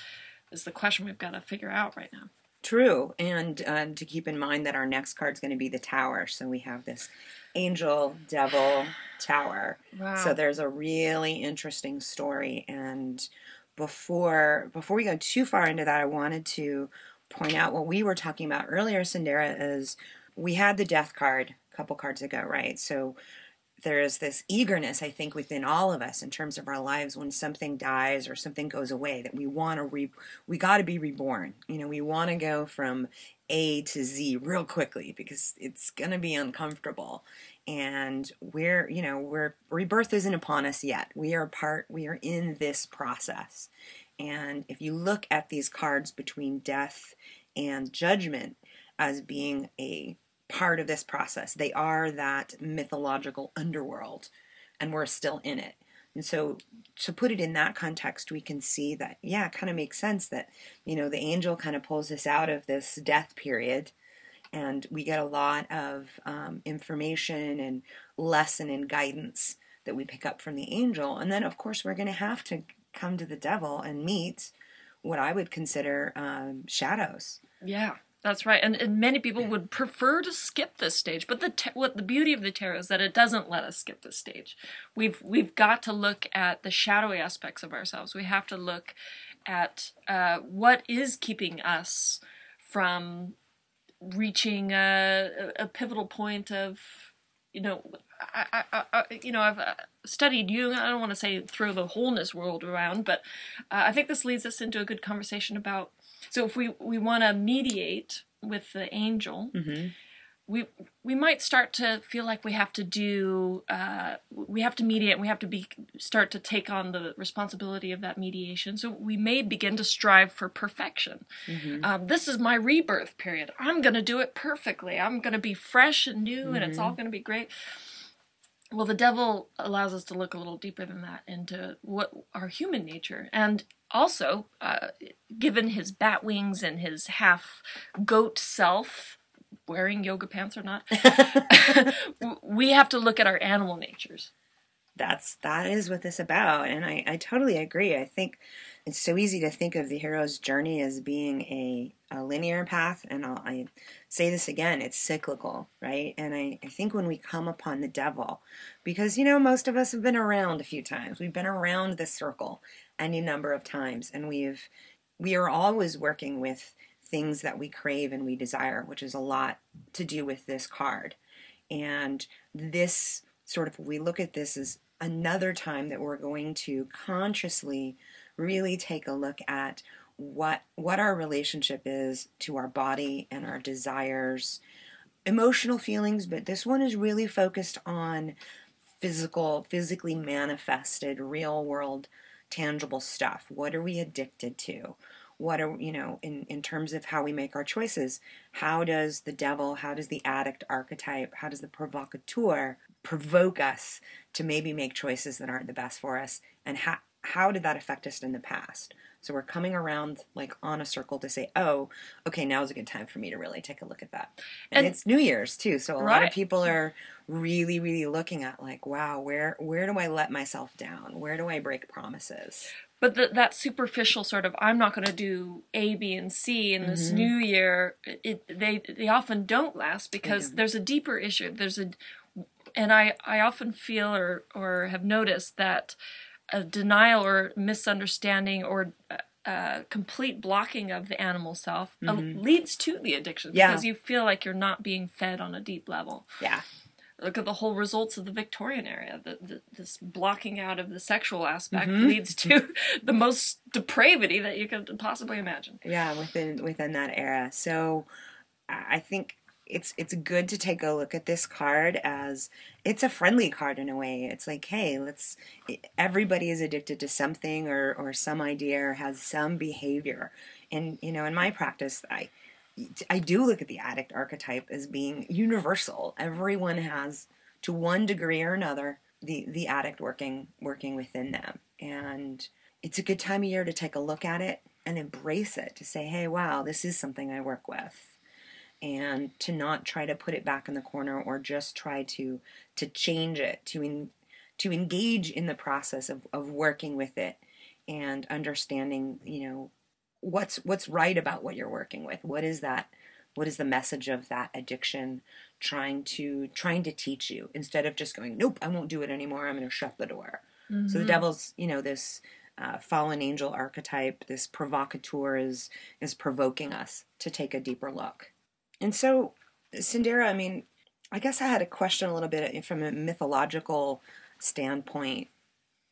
is 0.50 0.64
the 0.64 0.73
question 0.73 1.05
we've 1.05 1.19
got 1.19 1.35
to 1.35 1.40
figure 1.40 1.70
out 1.70 1.96
right 1.96 2.11
now. 2.12 2.31
True, 2.63 3.15
and 3.19 3.63
uh, 3.67 3.87
to 3.95 4.05
keep 4.05 4.27
in 4.27 4.39
mind 4.39 4.67
that 4.67 4.75
our 4.75 4.87
next 4.87 5.15
card 5.15 5.35
is 5.35 5.41
going 5.41 5.53
to 5.53 5.57
be 5.57 5.69
the 5.69 5.79
Tower. 5.79 6.27
So 6.27 6.49
we 6.49 6.59
have 6.61 6.85
this 6.85 7.09
angel, 7.55 8.17
devil, 8.29 8.85
tower. 9.21 9.79
Wow. 9.99 10.17
So 10.17 10.35
there's 10.35 10.59
a 10.59 10.69
really 10.69 11.35
interesting 11.35 12.01
story. 12.01 12.65
And 12.69 13.27
before 13.77 14.71
before 14.73 14.97
we 14.97 15.05
go 15.05 15.17
too 15.17 15.45
far 15.45 15.69
into 15.69 15.85
that, 15.85 16.01
I 16.01 16.05
wanted 16.05 16.45
to 16.47 16.89
point 17.29 17.55
out 17.55 17.73
what 17.73 17.87
we 17.87 18.03
were 18.03 18.15
talking 18.15 18.47
about 18.47 18.67
earlier, 18.69 19.03
Cyndera, 19.03 19.57
is 19.59 19.97
we 20.35 20.55
had 20.55 20.77
the 20.77 20.85
death 20.85 21.15
card 21.15 21.55
a 21.73 21.77
couple 21.77 21.95
cards 21.97 22.23
ago, 22.23 22.43
right? 22.43 22.79
So 22.79 23.17
there 23.83 24.01
is 24.01 24.19
this 24.19 24.45
eagerness, 24.49 25.03
I 25.03 25.11
think, 25.11 25.35
within 25.35 25.65
all 25.65 25.93
of 25.93 26.03
us 26.03 26.23
in 26.23 26.31
terms 26.31 26.59
of 26.59 26.69
our 26.69 26.81
lives 26.81 27.17
when 27.17 27.31
something 27.31 27.77
dies 27.77 28.29
or 28.29 28.35
something 28.35 28.69
goes 28.69 28.91
away 28.91 29.23
that 29.23 29.35
we 29.35 29.47
want 29.47 29.79
to 29.79 29.85
re 29.85 30.11
we 30.47 30.59
got 30.59 30.79
to 30.79 30.85
be 30.85 30.99
reborn. 30.99 31.55
You 31.69 31.79
know, 31.79 31.89
we 31.89 32.01
want 32.01 32.31
to 32.31 32.37
go 32.37 32.67
from 32.67 33.09
A 33.49 33.83
to 33.83 34.05
Z 34.05 34.39
real 34.39 34.65
quickly 34.65 35.15
because 35.17 35.55
it's 35.59 35.91
going 35.91 36.11
to 36.11 36.19
be 36.19 36.35
uncomfortable. 36.35 37.25
And 37.67 38.31
we're, 38.41 38.89
you 38.89 39.03
know, 39.03 39.19
we're 39.19 39.55
rebirth 39.71 40.13
isn't 40.13 40.35
upon 40.35 40.67
us 40.67 40.83
yet. 40.83 41.13
We 41.15 41.35
are 41.35 41.47
part 41.47 41.87
we 41.89 42.07
are 42.09 42.19
in 42.23 42.57
this 42.59 42.87
process. 42.87 43.69
And 44.19 44.65
if 44.69 44.83
you 44.83 44.95
look 44.95 45.27
at 45.31 45.49
these 45.49 45.69
cards 45.69 46.11
between 46.11 46.59
death 46.59 47.15
and 47.57 47.93
judgment 47.93 48.57
as 48.99 49.21
being 49.21 49.69
a 49.81 50.17
part 50.49 50.81
of 50.81 50.87
this 50.87 51.03
process. 51.03 51.55
They 51.55 51.73
are 51.73 52.11
that 52.11 52.55
mythological 52.61 53.53
underworld, 53.56 54.29
and 54.81 54.93
we're 54.93 55.06
still 55.06 55.41
in 55.45 55.59
it. 55.59 55.75
And 56.15 56.25
so, 56.25 56.59
to 56.97 57.12
put 57.12 57.31
it 57.31 57.41
in 57.41 57.53
that 57.53 57.75
context, 57.75 58.33
we 58.33 58.41
can 58.41 58.61
see 58.61 58.95
that, 58.97 59.19
yeah, 59.23 59.47
it 59.47 59.53
kind 59.53 59.71
of 59.71 59.77
makes 59.77 59.99
sense 59.99 60.29
that, 60.29 60.49
you 60.85 60.97
know, 60.97 61.09
the 61.09 61.19
angel 61.19 61.55
kind 61.55 61.77
of 61.77 61.83
pulls 61.83 62.11
us 62.11 62.27
out 62.27 62.49
of 62.49 62.67
this 62.67 62.99
death 63.03 63.37
period, 63.37 63.93
and 64.53 64.87
we 64.91 65.05
get 65.05 65.21
a 65.21 65.25
lot 65.25 65.71
of 65.71 66.19
um, 66.25 66.62
information 66.65 67.61
and 67.61 67.83
lesson 68.17 68.71
and 68.71 68.89
guidance 68.89 69.56
that 69.85 69.95
we 69.95 70.05
pick 70.05 70.27
up 70.27 70.43
from 70.43 70.56
the 70.56 70.73
angel. 70.73 71.19
And 71.19 71.31
then, 71.31 71.45
of 71.45 71.56
course, 71.56 71.85
we're 71.85 71.95
going 71.95 72.06
to 72.06 72.12
have 72.12 72.43
to 72.45 72.62
come 72.93 73.17
to 73.17 73.27
the 73.27 73.37
devil 73.37 73.81
and 73.81 74.05
meet 74.05 74.50
what 75.03 75.19
I 75.19 75.33
would 75.33 75.50
consider 75.50 76.12
um, 76.17 76.65
shadows. 76.67 77.41
Yeah, 77.65 77.97
that's 78.23 78.44
right. 78.44 78.61
And, 78.62 78.75
and 78.76 78.99
many 78.99 79.20
people 79.20 79.47
would 79.47 79.70
prefer 79.70 80.23
to 80.23 80.32
skip 80.32 80.79
this 80.79 80.97
stage, 80.97 81.26
but 81.29 81.41
the 81.41 81.50
ta- 81.50 81.70
what 81.75 81.97
the 81.97 82.03
beauty 82.03 82.32
of 82.32 82.43
the 82.43 82.50
tarot 82.50 82.81
is 82.81 82.88
that 82.88 83.00
it 83.00 83.15
doesn't 83.15 83.49
let 83.49 83.62
us 83.62 83.79
skip 83.79 84.03
this 84.03 84.17
stage. 84.17 84.56
We've 84.97 85.23
we've 85.23 85.55
got 85.55 85.82
to 85.85 85.93
look 85.93 86.26
at 86.35 86.62
the 86.65 86.70
shadowy 86.70 87.19
aspects 87.19 87.62
of 87.62 87.73
ourselves. 87.73 88.15
We 88.15 88.25
have 88.25 88.47
to 88.49 88.56
look 88.56 88.94
at 89.47 89.93
uh, 90.09 90.38
what 90.38 90.82
is 90.88 91.17
keeping 91.17 91.61
us 91.61 92.20
from 92.61 93.35
reaching 94.00 94.73
a, 94.73 95.53
a 95.56 95.67
pivotal 95.67 96.06
point 96.06 96.53
of 96.53 96.79
you 97.53 97.61
know 97.61 97.82
I, 98.21 98.64
I, 98.73 98.85
I, 98.93 99.05
you 99.23 99.32
know 99.32 99.41
I've 99.41 99.59
uh, 99.59 99.75
studied 100.05 100.50
Jung. 100.50 100.73
I 100.75 100.91
don't 100.91 101.00
want 101.00 101.11
to 101.11 101.17
say 101.17 101.41
throw 101.43 101.73
the 101.73 101.88
wholeness 101.88 102.35
world 102.35 102.64
around, 102.64 103.05
but 103.05 103.21
uh, 103.71 103.85
I 103.87 103.93
think 103.93 104.09
this 104.09 104.25
leads 104.25 104.44
us 104.44 104.61
into 104.61 104.81
a 104.81 104.85
good 104.85 105.03
conversation 105.03 105.56
about. 105.56 105.93
So 106.31 106.45
if 106.45 106.57
we 106.57 106.75
we 106.81 106.99
want 106.99 107.23
to 107.23 107.33
mediate 107.33 108.23
with 108.43 108.73
the 108.73 108.93
angel, 108.95 109.51
Mm-hmm. 109.55 109.89
we 110.47 110.67
we 111.03 111.15
might 111.15 111.43
start 111.43 111.73
to 111.75 112.01
feel 112.01 112.25
like 112.25 112.45
we 112.45 112.53
have 112.53 112.73
to 112.75 112.85
do 112.85 113.65
uh, 113.69 114.17
we 114.31 114.61
have 114.63 114.75
to 114.77 114.85
mediate. 114.85 115.19
We 115.19 115.29
have 115.29 115.39
to 115.41 115.47
be 115.47 115.67
start 115.99 116.31
to 116.31 116.39
take 116.39 116.71
on 116.71 116.93
the 116.93 117.15
responsibility 117.17 117.93
of 117.93 118.01
that 118.01 118.17
mediation. 118.19 118.77
So 118.77 118.91
we 118.91 119.17
may 119.17 119.43
begin 119.43 119.77
to 119.77 119.85
strive 119.85 120.33
for 120.33 120.49
perfection. 120.49 121.25
Mm-hmm. 121.47 121.85
Um, 121.85 122.07
this 122.07 122.29
is 122.29 122.39
my 122.39 122.55
rebirth 122.55 123.17
period. 123.19 123.51
I'm 123.59 123.81
going 123.83 123.95
to 123.95 124.03
do 124.03 124.21
it 124.21 124.35
perfectly. 124.35 124.99
I'm 124.99 125.21
going 125.21 125.33
to 125.35 125.39
be 125.39 125.55
fresh 125.55 126.07
and 126.07 126.23
new, 126.23 126.53
and 126.55 126.65
it's 126.65 126.79
all 126.79 126.93
going 126.93 127.07
to 127.07 127.11
be 127.11 127.21
great. 127.21 127.49
Well, 128.71 128.85
the 128.87 128.93
devil 128.95 129.49
allows 129.59 129.95
us 129.95 130.05
to 130.05 130.15
look 130.15 130.35
a 130.35 130.39
little 130.39 130.59
deeper 130.59 130.85
than 130.85 131.01
that 131.03 131.23
into 131.27 131.79
what 131.81 132.11
our 132.35 132.49
human 132.49 132.85
nature, 132.85 133.29
and 133.33 133.65
also, 133.90 134.46
uh, 134.61 134.88
given 135.38 135.69
his 135.69 135.93
bat 135.93 136.23
wings 136.25 136.62
and 136.62 136.81
his 136.81 137.06
half 137.06 137.62
goat 138.05 138.38
self, 138.38 139.19
wearing 139.67 140.05
yoga 140.05 140.26
pants 140.26 140.56
or 140.56 140.62
not, 140.62 140.82
we 142.43 142.70
have 142.70 142.88
to 142.90 142.99
look 142.99 143.20
at 143.20 143.26
our 143.26 143.43
animal 143.43 143.76
natures. 143.76 144.32
That's 144.99 145.37
that 145.37 145.67
is 145.67 145.89
what 145.89 146.03
this 146.03 146.21
about 146.21 146.69
and 146.69 146.85
I, 146.85 147.05
I 147.06 147.17
totally 147.17 147.56
agree. 147.56 147.97
I 147.97 148.05
think 148.05 148.38
it's 148.85 148.99
so 148.99 149.17
easy 149.17 149.40
to 149.40 149.50
think 149.50 149.75
of 149.75 149.88
the 149.88 149.99
hero's 149.99 150.38
journey 150.38 150.81
as 150.81 151.00
being 151.00 151.43
a, 151.43 151.95
a 152.11 152.25
linear 152.25 152.64
path 152.64 153.05
and 153.09 153.25
I'll, 153.25 153.43
i 153.45 153.67
say 154.09 154.31
this 154.31 154.49
again 154.49 154.83
it's 154.83 154.99
cyclical 154.99 155.69
right? 155.81 156.14
And 156.19 156.35
I, 156.35 156.59
I 156.62 156.69
think 156.69 156.93
when 156.95 157.07
we 157.07 157.17
come 157.17 157.49
upon 157.49 157.81
the 157.81 157.88
devil 157.88 158.40
because 158.85 159.17
you 159.17 159.25
know 159.25 159.38
most 159.38 159.69
of 159.69 159.76
us 159.76 159.93
have 159.93 160.02
been 160.02 160.17
around 160.17 160.61
a 160.61 160.64
few 160.64 160.83
times 160.83 161.21
we've 161.21 161.33
been 161.33 161.47
around 161.47 161.97
this 161.97 162.12
circle 162.12 162.62
any 162.99 163.21
number 163.21 163.52
of 163.52 163.64
times 163.64 164.11
and 164.12 164.28
we've 164.28 164.69
we 165.19 165.35
are 165.35 165.49
always 165.49 165.99
working 165.99 166.40
with 166.40 166.75
things 167.05 167.40
that 167.40 167.59
we 167.59 167.69
crave 167.69 168.12
and 168.12 168.25
we 168.25 168.37
desire 168.37 168.83
which 168.85 169.02
is 169.02 169.14
a 169.14 169.19
lot 169.19 169.59
to 169.93 170.05
do 170.05 170.25
with 170.25 170.47
this 170.47 170.67
card. 170.67 171.14
And 171.71 172.26
this 172.55 173.23
sort 173.45 173.69
of 173.69 173.78
we 173.78 173.99
look 173.99 174.21
at 174.21 174.35
this 174.35 174.57
as 174.57 174.78
another 175.00 175.52
time 175.52 175.88
that 175.88 176.00
we're 176.00 176.17
going 176.17 176.55
to 176.55 176.87
consciously 176.87 177.97
really 178.37 178.76
take 178.76 179.07
a 179.07 179.12
look 179.12 179.38
at 179.47 179.83
what 180.17 180.62
what 180.75 180.99
our 180.99 181.14
relationship 181.14 181.83
is 181.85 182.28
to 182.40 182.57
our 182.57 182.67
body 182.67 183.28
and 183.31 183.47
our 183.47 183.59
desires 183.59 184.61
emotional 185.25 185.78
feelings 185.78 186.26
but 186.26 186.47
this 186.47 186.67
one 186.67 186.83
is 186.83 186.97
really 186.97 187.26
focused 187.26 187.78
on 187.87 188.35
physical 189.00 189.64
physically 189.69 190.17
manifested 190.17 191.21
real 191.21 191.64
world 191.64 192.09
tangible 192.50 193.00
stuff. 193.00 193.47
What 193.49 193.75
are 193.75 193.83
we 193.83 193.99
addicted 193.99 194.59
to? 194.59 194.97
What 195.37 195.61
are 195.61 195.76
you 195.78 195.93
know 195.93 196.19
in 196.23 196.45
in 196.49 196.62
terms 196.62 196.93
of 196.93 197.07
how 197.07 197.23
we 197.23 197.33
make 197.33 197.55
our 197.55 197.62
choices 197.62 198.21
how 198.50 198.83
does 198.83 199.21
the 199.21 199.31
devil 199.31 199.76
how 199.76 199.95
does 199.95 200.09
the 200.09 200.21
addict 200.25 200.64
archetype 200.69 201.33
how 201.37 201.49
does 201.49 201.61
the 201.61 201.69
provocateur 201.69 202.76
provoke 203.02 203.61
us 203.61 204.00
to 204.35 204.45
maybe 204.45 204.73
make 204.73 204.95
choices 204.95 205.38
that 205.38 205.49
aren't 205.49 205.67
the 205.67 205.73
best 205.73 206.00
for 206.00 206.19
us 206.19 206.40
and 206.67 206.78
how 206.78 206.99
how 207.23 207.50
did 207.50 207.62
that 207.64 207.76
affect 207.76 208.07
us 208.07 208.23
in 208.23 208.33
the 208.33 208.38
past? 208.38 208.95
So 209.21 209.35
we're 209.35 209.43
coming 209.43 209.75
around 209.75 210.19
like 210.37 210.55
on 210.62 210.81
a 210.81 210.85
circle 210.85 211.19
to 211.19 211.28
say, 211.28 211.50
oh, 211.57 211.88
okay, 212.26 212.45
now 212.45 212.62
is 212.62 212.71
a 212.71 212.75
good 212.75 212.87
time 212.87 213.07
for 213.07 213.19
me 213.19 213.28
to 213.31 213.37
really 213.37 213.61
take 213.61 213.83
a 213.83 213.85
look 213.85 214.02
at 214.02 214.12
that. 214.12 214.31
And, 214.71 214.87
And- 214.87 214.95
it's 214.95 215.05
New 215.05 215.19
Year's 215.19 215.57
too, 215.57 215.81
so 215.81 215.97
a 215.97 216.00
lot 216.05 216.23
of 216.23 216.31
people 216.31 216.64
are 216.64 216.95
really, 217.26 217.81
really 217.81 218.07
looking 218.07 218.45
at 218.45 218.62
like, 218.62 218.87
wow, 218.87 219.21
where 219.21 219.57
where 219.59 219.87
do 219.87 219.99
I 219.99 220.07
let 220.07 220.31
myself 220.31 220.76
down? 220.76 221.19
Where 221.19 221.37
do 221.37 221.49
I 221.49 221.59
break 221.59 221.88
promises? 221.88 222.69
But 223.00 223.14
the, 223.17 223.28
that 223.35 223.52
superficial 223.55 224.23
sort 224.25 224.47
of 224.47 224.55
I'm 224.61 224.78
not 224.78 224.95
going 224.95 225.07
to 225.07 225.12
do 225.12 225.62
A, 225.75 225.97
B, 225.97 226.14
and 226.14 226.33
C 226.33 226.73
in 226.73 226.87
this 226.87 227.11
Mhm. 227.11 227.14
new 227.14 227.35
year, 227.37 227.97
it, 228.07 228.45
they 228.49 228.81
they 228.88 229.09
often 229.09 229.45
don't 229.45 229.76
last 229.76 230.12
because 230.12 230.52
there's 230.52 230.75
a 230.76 230.81
deeper 230.81 231.19
issue. 231.19 231.52
There's 231.52 231.78
a, 231.78 231.90
and 232.78 232.92
I 232.92 233.14
I 233.26 233.40
often 233.40 233.73
feel 233.73 234.14
or 234.14 234.44
or 234.54 234.87
have 234.94 235.04
noticed 235.04 235.56
that 235.56 235.97
a 236.52 236.62
denial 236.64 237.23
or 237.26 237.52
misunderstanding 237.56 238.64
or 238.64 238.94
uh, 239.11 239.16
uh, 239.44 239.82
complete 239.90 240.40
blocking 240.40 240.90
of 240.92 241.08
the 241.08 241.20
animal 241.20 241.54
self 241.54 241.97
uh, 242.06 242.12
Mhm. 242.12 242.42
leads 242.42 242.76
to 242.76 242.99
the 242.99 243.14
addiction 243.14 243.50
Yeah. 243.54 243.68
because 243.68 243.85
you 243.85 243.94
feel 243.94 244.25
like 244.25 244.44
you're 244.44 244.54
not 244.68 244.82
being 244.82 245.08
fed 245.08 245.40
on 245.40 245.54
a 245.54 245.61
deep 245.61 245.88
level. 245.88 246.26
Yeah. 246.40 246.61
Look 247.20 247.37
at 247.37 247.44
the 247.44 247.54
whole 247.54 247.75
results 247.75 248.16
of 248.18 248.25
the 248.26 248.30
Victorian 248.42 248.87
era. 248.87 249.20
The, 249.25 249.38
the, 249.49 249.62
this 249.73 249.99
blocking 250.00 250.61
out 250.61 250.78
of 250.78 250.88
the 250.90 251.00
sexual 251.00 251.47
aspect 251.47 251.90
Mhm. 251.90 252.06
leads 252.06 252.35
to 252.37 252.68
the 253.02 253.12
most 253.12 253.58
depravity 253.73 254.38
that 254.40 254.56
you 254.58 254.68
could 254.68 254.99
possibly 254.99 255.38
imagine. 255.38 255.80
Yeah, 255.85 256.12
within 256.18 256.62
within 256.62 256.92
that 256.92 257.11
era. 257.16 257.50
So 257.52 258.06
I 258.68 259.00
think 259.00 259.37
it's 259.69 259.95
it's 259.97 260.15
good 260.15 260.49
to 260.49 260.59
take 260.59 260.83
a 260.83 260.93
look 260.93 261.15
at 261.15 261.27
this 261.27 261.47
card 261.47 261.97
as 262.03 262.51
it's 262.85 263.03
a 263.03 263.09
friendly 263.09 263.51
card 263.51 263.79
in 263.79 263.89
a 263.89 263.97
way. 263.97 264.25
It's 264.25 264.47
like, 264.47 264.65
hey, 264.67 264.99
let's 264.99 265.37
everybody 265.97 266.51
is 266.51 266.61
addicted 266.61 267.01
to 267.01 267.09
something 267.09 267.69
or 267.69 267.95
or 267.95 268.13
some 268.13 268.41
idea 268.41 268.81
or 268.81 268.93
has 268.95 269.21
some 269.21 269.57
behavior. 269.57 270.33
And 270.71 270.99
you 271.03 271.13
know, 271.13 271.25
in 271.25 271.35
my 271.35 271.51
practice, 271.51 272.05
I 272.11 272.31
I 273.11 273.19
do 273.19 273.45
look 273.45 273.61
at 273.63 273.69
the 273.69 273.79
addict 273.79 274.13
archetype 274.13 274.67
as 274.71 274.87
being 274.87 275.27
universal. 275.29 276.15
Everyone 276.19 276.79
has 276.79 277.27
to 277.63 277.73
one 277.73 278.07
degree 278.07 278.43
or 278.43 278.55
another 278.55 279.01
the 279.21 279.47
the 279.49 279.67
addict 279.67 280.01
working 280.01 280.49
working 280.61 280.97
within 280.97 281.33
them. 281.33 281.59
And 281.81 282.47
it's 282.83 282.99
a 282.99 283.03
good 283.03 283.19
time 283.19 283.43
of 283.43 283.49
year 283.49 283.65
to 283.65 283.73
take 283.73 283.97
a 283.97 284.01
look 284.01 284.25
at 284.25 284.41
it 284.41 284.61
and 284.87 284.97
embrace 284.97 285.59
it 285.59 285.75
to 285.77 285.85
say, 285.85 286.07
hey, 286.07 286.29
wow, 286.29 286.63
this 286.63 286.85
is 286.85 286.99
something 286.99 287.31
I 287.31 287.41
work 287.41 287.69
with. 287.69 288.18
And 288.80 289.38
to 289.40 289.52
not 289.52 289.85
try 289.85 290.06
to 290.06 290.14
put 290.14 290.35
it 290.35 290.44
back 290.44 290.68
in 290.68 290.75
the 290.75 290.80
corner 290.80 291.20
or 291.20 291.38
just 291.38 291.76
try 291.76 292.04
to 292.04 292.40
to 292.76 292.87
change 292.87 293.40
it, 293.40 293.64
to 293.66 293.82
en- 293.82 294.11
to 294.58 294.73
engage 294.73 295.30
in 295.30 295.47
the 295.47 295.54
process 295.54 296.08
of, 296.08 296.26
of 296.32 296.50
working 296.50 296.97
with 296.97 297.18
it 297.18 297.38
and 297.88 298.26
understanding, 298.28 299.18
you 299.25 299.49
know, 299.49 299.70
what's 300.20 300.56
what's 300.64 300.88
right 300.88 301.16
about 301.16 301.42
what 301.42 301.56
you're 301.56 301.68
working 301.68 302.04
with. 302.04 302.20
What 302.23 302.44
is 302.44 302.61
that 302.61 302.88
what 303.35 303.49
is 303.49 303.56
the 303.56 303.64
message 303.64 304.08
of 304.08 304.28
that 304.28 304.50
addiction 304.54 305.23
trying 305.61 306.02
to 306.02 306.49
trying 306.49 306.82
to 306.85 306.92
teach 306.92 307.30
you 307.30 307.50
instead 307.54 307.87
of 307.87 307.97
just 307.97 308.16
going, 308.16 308.37
Nope, 308.37 308.58
I 308.62 308.68
won't 308.68 308.88
do 308.88 309.02
it 309.02 309.11
anymore, 309.11 309.49
I'm 309.49 309.56
gonna 309.56 309.70
shut 309.70 309.97
the 309.99 310.06
door. 310.06 310.40
So 310.88 310.99
the 310.99 311.04
devil's, 311.06 311.54
you 311.56 311.66
know, 311.66 311.80
this 311.80 312.20
uh, 312.58 312.78
fallen 312.78 313.23
angel 313.23 313.50
archetype, 313.50 314.26
this 314.26 314.47
provocateur 314.47 315.37
is 315.37 315.70
is 316.00 316.14
provoking 316.14 316.73
us 316.73 317.04
to 317.20 317.30
take 317.30 317.54
a 317.54 317.61
deeper 317.61 317.90
look. 317.90 318.32
And 318.80 318.94
so, 318.94 319.32
Cyndera, 319.75 320.26
I 320.26 320.32
mean, 320.35 320.64
I 321.11 321.18
guess 321.18 321.40
I 321.40 321.47
had 321.47 321.62
a 321.62 321.66
question 321.66 322.08
a 322.08 322.14
little 322.14 322.28
bit 322.28 322.64
from 322.64 322.82
a 322.82 322.92
mythological 322.92 324.02
standpoint. 324.38 325.28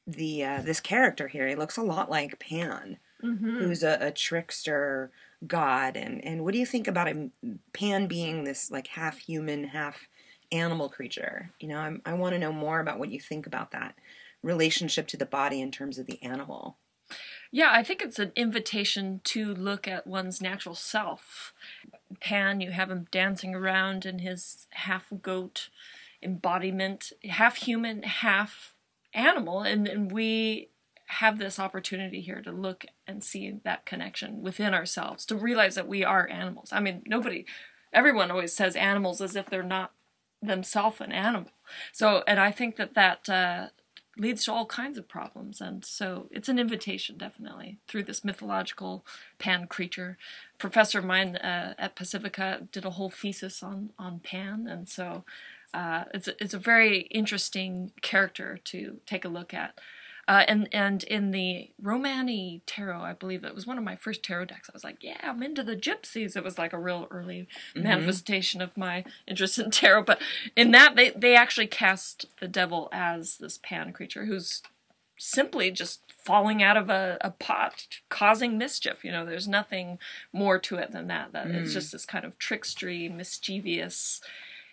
The 0.06 0.44
uh, 0.44 0.62
this 0.62 0.78
character 0.80 1.26
here, 1.28 1.48
he 1.48 1.56
looks 1.56 1.76
a 1.76 1.82
lot 1.82 2.10
like 2.10 2.38
Pan, 2.38 2.98
Mm-hmm. 3.24 3.58
who's 3.58 3.82
a, 3.82 3.96
a 4.00 4.10
trickster 4.10 5.10
god, 5.46 5.96
and 5.96 6.22
and 6.22 6.44
what 6.44 6.52
do 6.52 6.58
you 6.58 6.66
think 6.66 6.86
about 6.86 7.08
him, 7.08 7.32
Pan 7.72 8.06
being 8.08 8.44
this 8.44 8.70
like 8.70 8.88
half 8.88 9.18
human, 9.18 9.64
half 9.68 10.06
animal 10.52 10.90
creature? 10.90 11.50
You 11.58 11.68
know, 11.68 11.78
I'm, 11.78 12.02
I 12.04 12.12
want 12.12 12.34
to 12.34 12.38
know 12.38 12.52
more 12.52 12.78
about 12.78 12.98
what 12.98 13.10
you 13.10 13.18
think 13.18 13.46
about 13.46 13.70
that 13.70 13.94
relationship 14.42 15.08
to 15.08 15.16
the 15.16 15.24
body 15.26 15.62
in 15.62 15.70
terms 15.72 15.98
of 15.98 16.04
the 16.06 16.22
animal. 16.22 16.76
Yeah, 17.50 17.70
I 17.72 17.82
think 17.82 18.02
it's 18.02 18.18
an 18.18 18.32
invitation 18.36 19.20
to 19.24 19.54
look 19.54 19.86
at 19.88 20.06
one's 20.06 20.40
natural 20.40 20.74
self. 20.74 21.52
Pan, 22.20 22.60
you 22.60 22.70
have 22.72 22.90
him 22.90 23.06
dancing 23.10 23.54
around 23.54 24.04
in 24.04 24.20
his 24.20 24.66
half 24.70 25.12
goat 25.22 25.68
embodiment, 26.22 27.12
half 27.24 27.56
human, 27.56 28.02
half 28.02 28.74
animal, 29.14 29.60
and, 29.60 29.86
and 29.86 30.12
we 30.12 30.68
have 31.06 31.38
this 31.38 31.58
opportunity 31.58 32.20
here 32.20 32.42
to 32.42 32.50
look 32.50 32.84
and 33.06 33.22
see 33.22 33.60
that 33.64 33.86
connection 33.86 34.42
within 34.42 34.74
ourselves, 34.74 35.24
to 35.24 35.36
realize 35.36 35.76
that 35.76 35.88
we 35.88 36.04
are 36.04 36.28
animals. 36.28 36.70
I 36.72 36.80
mean, 36.80 37.02
nobody, 37.06 37.46
everyone 37.92 38.30
always 38.30 38.52
says 38.52 38.74
animals 38.74 39.20
as 39.20 39.36
if 39.36 39.46
they're 39.46 39.62
not 39.62 39.92
themselves 40.42 41.00
an 41.00 41.12
animal. 41.12 41.52
So, 41.92 42.24
and 42.26 42.40
I 42.40 42.50
think 42.50 42.76
that 42.76 42.94
that 42.94 43.28
uh, 43.28 43.68
leads 44.18 44.44
to 44.44 44.52
all 44.52 44.66
kinds 44.66 44.96
of 44.98 45.08
problems. 45.08 45.60
And 45.60 45.84
so 45.84 46.26
it's 46.30 46.48
an 46.48 46.58
invitation, 46.58 47.16
definitely, 47.18 47.78
through 47.86 48.04
this 48.04 48.24
mythological 48.24 49.04
pan 49.38 49.66
creature. 49.66 50.16
Professor 50.58 50.98
of 50.98 51.04
mine 51.04 51.36
uh, 51.36 51.74
at 51.78 51.96
Pacifica 51.96 52.66
did 52.72 52.84
a 52.84 52.90
whole 52.90 53.10
thesis 53.10 53.62
on, 53.62 53.90
on 53.98 54.20
Pan. 54.20 54.66
And 54.66 54.88
so 54.88 55.24
uh, 55.74 56.04
it's, 56.14 56.28
a, 56.28 56.42
it's 56.42 56.54
a 56.54 56.58
very 56.58 57.00
interesting 57.10 57.92
character 58.00 58.58
to 58.64 58.98
take 59.06 59.24
a 59.24 59.28
look 59.28 59.52
at. 59.52 59.78
Uh, 60.28 60.44
and 60.48 60.68
and 60.72 61.04
in 61.04 61.30
the 61.30 61.70
Romani 61.80 62.60
tarot, 62.66 63.00
I 63.00 63.12
believe 63.12 63.44
it 63.44 63.54
was 63.54 63.66
one 63.66 63.78
of 63.78 63.84
my 63.84 63.94
first 63.94 64.22
tarot 64.22 64.46
decks. 64.46 64.68
I 64.68 64.74
was 64.74 64.82
like, 64.82 64.98
yeah, 65.00 65.18
I'm 65.22 65.42
into 65.42 65.62
the 65.62 65.76
gypsies. 65.76 66.36
It 66.36 66.42
was 66.42 66.58
like 66.58 66.72
a 66.72 66.78
real 66.78 67.06
early 67.10 67.46
manifestation 67.76 68.60
of 68.60 68.76
my 68.76 69.04
interest 69.28 69.58
in 69.58 69.70
tarot. 69.70 70.02
But 70.02 70.20
in 70.56 70.72
that, 70.72 70.96
they 70.96 71.10
they 71.10 71.36
actually 71.36 71.68
cast 71.68 72.26
the 72.40 72.48
devil 72.48 72.88
as 72.92 73.36
this 73.36 73.58
pan 73.62 73.92
creature 73.92 74.24
who's 74.24 74.62
simply 75.18 75.70
just 75.70 76.00
falling 76.24 76.62
out 76.62 76.76
of 76.76 76.90
a, 76.90 77.18
a 77.20 77.30
pot, 77.30 77.86
causing 78.08 78.58
mischief. 78.58 79.04
You 79.04 79.12
know, 79.12 79.24
there's 79.24 79.48
nothing 79.48 79.98
more 80.32 80.58
to 80.58 80.76
it 80.76 80.90
than 80.90 81.06
that. 81.06 81.32
That 81.32 81.46
it's 81.48 81.72
just 81.72 81.92
this 81.92 82.04
kind 82.04 82.24
of 82.24 82.38
trickstery, 82.38 83.14
mischievous 83.14 84.20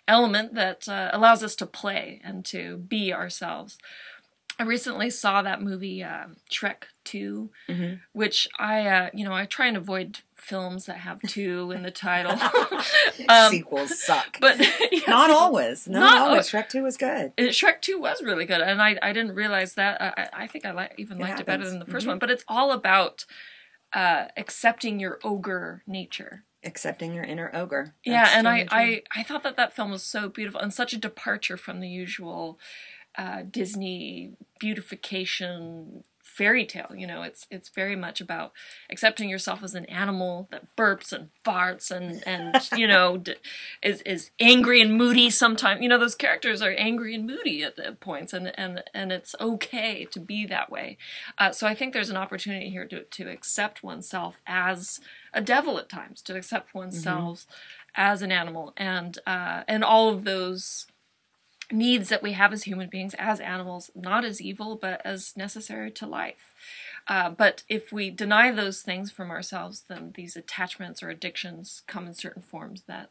element 0.06 0.54
that 0.54 0.88
uh, 0.88 1.10
allows 1.12 1.42
us 1.42 1.54
to 1.56 1.66
play 1.66 2.20
and 2.24 2.44
to 2.46 2.76
be 2.76 3.12
ourselves. 3.12 3.78
I 4.58 4.62
recently 4.62 5.10
saw 5.10 5.42
that 5.42 5.60
movie 5.62 6.02
um, 6.04 6.36
Shrek 6.50 6.84
2, 7.04 7.50
Mhm. 7.68 8.00
which 8.12 8.46
I, 8.58 8.86
uh, 8.86 9.10
you 9.12 9.24
know, 9.24 9.32
I 9.32 9.46
try 9.46 9.66
and 9.66 9.76
avoid 9.76 10.18
films 10.36 10.86
that 10.86 10.98
have 10.98 11.20
two 11.22 11.72
in 11.72 11.82
the 11.82 11.90
title. 11.90 12.38
Um, 13.28 13.50
Sequels 13.50 14.02
suck. 14.04 14.38
but 14.40 14.58
yeah, 14.92 15.00
not 15.08 15.30
always. 15.30 15.88
Not, 15.88 16.00
Not 16.00 16.28
always. 16.28 16.48
Shrek 16.50 16.68
2 16.68 16.82
was 16.82 16.96
good. 16.96 17.32
Uh, 17.38 17.42
Shrek 17.44 17.80
2 17.80 17.98
was 17.98 18.22
really 18.22 18.44
good, 18.44 18.60
and 18.60 18.80
I, 18.82 18.96
I 19.02 19.12
didn't 19.12 19.34
realize 19.34 19.74
that. 19.74 20.00
I, 20.00 20.28
I- 20.32 20.46
think 20.46 20.64
I 20.66 20.72
li- 20.72 20.88
even 20.98 21.18
It 21.18 21.22
liked 21.22 21.40
it 21.40 21.46
better 21.46 21.68
than 21.68 21.78
the 21.80 21.84
1st 21.86 22.02
Mhm. 22.04 22.06
one, 22.06 22.18
but 22.18 22.30
it's 22.30 22.44
all 22.48 22.70
about 22.72 23.24
uh, 23.92 24.26
accepting 24.36 24.98
your 25.00 25.18
ogre 25.24 25.82
nature. 25.86 26.44
Accepting 26.64 27.12
your 27.14 27.24
inner 27.24 27.50
ogre. 27.54 27.94
yeah, 28.04 28.30
and 28.32 28.48
I. 28.48 28.66
I, 28.70 29.02
I 29.14 29.22
thought 29.22 29.42
that 29.42 29.56
that 29.56 29.74
film 29.74 29.90
was 29.90 30.02
so 30.02 30.28
beautiful 30.28 30.60
and 30.60 30.72
such 30.72 30.92
a 30.92 30.98
departure 30.98 31.56
from 31.56 31.80
the 31.80 31.88
usual 31.88 32.58
uh, 33.16 33.42
Disney 33.48 34.32
beautification 34.58 36.04
fairy 36.34 36.66
tale. 36.66 36.90
You 36.94 37.06
know, 37.06 37.22
it's 37.22 37.46
it's 37.50 37.68
very 37.68 37.94
much 37.94 38.20
about 38.20 38.52
accepting 38.90 39.28
yourself 39.28 39.62
as 39.62 39.74
an 39.74 39.84
animal 39.86 40.48
that 40.50 40.74
burps 40.76 41.12
and 41.12 41.28
farts 41.44 41.90
and 41.90 42.22
and 42.26 42.56
you 42.76 42.88
know 42.88 43.18
d- 43.18 43.36
is 43.82 44.02
is 44.02 44.30
angry 44.40 44.80
and 44.80 44.96
moody 44.96 45.30
sometimes. 45.30 45.80
You 45.80 45.88
know, 45.88 45.98
those 45.98 46.16
characters 46.16 46.60
are 46.60 46.74
angry 46.76 47.14
and 47.14 47.26
moody 47.26 47.62
at, 47.62 47.78
at 47.78 48.00
points, 48.00 48.32
and 48.32 48.52
and 48.58 48.82
and 48.92 49.12
it's 49.12 49.34
okay 49.40 50.06
to 50.06 50.18
be 50.18 50.44
that 50.46 50.70
way. 50.70 50.98
Uh, 51.38 51.52
so 51.52 51.66
I 51.66 51.74
think 51.74 51.92
there's 51.92 52.10
an 52.10 52.16
opportunity 52.16 52.68
here 52.68 52.86
to 52.86 53.04
to 53.04 53.30
accept 53.30 53.84
oneself 53.84 54.40
as 54.46 55.00
a 55.32 55.40
devil 55.40 55.78
at 55.78 55.88
times, 55.88 56.20
to 56.22 56.36
accept 56.36 56.74
oneself 56.74 57.46
as 57.94 58.22
an 58.22 58.32
animal, 58.32 58.72
and 58.76 59.18
uh, 59.26 59.62
and 59.68 59.84
all 59.84 60.08
of 60.08 60.24
those 60.24 60.86
needs 61.74 62.08
that 62.08 62.22
we 62.22 62.32
have 62.32 62.52
as 62.52 62.64
human 62.64 62.88
beings, 62.88 63.14
as 63.14 63.40
animals, 63.40 63.90
not 63.94 64.24
as 64.24 64.40
evil, 64.40 64.76
but 64.76 65.00
as 65.04 65.36
necessary 65.36 65.90
to 65.90 66.06
life. 66.06 66.54
Uh, 67.06 67.28
but 67.30 67.62
if 67.68 67.92
we 67.92 68.10
deny 68.10 68.50
those 68.50 68.80
things 68.80 69.10
from 69.10 69.30
ourselves, 69.30 69.84
then 69.88 70.12
these 70.14 70.36
attachments 70.36 71.02
or 71.02 71.10
addictions 71.10 71.82
come 71.86 72.06
in 72.06 72.14
certain 72.14 72.42
forms 72.42 72.84
that 72.86 73.10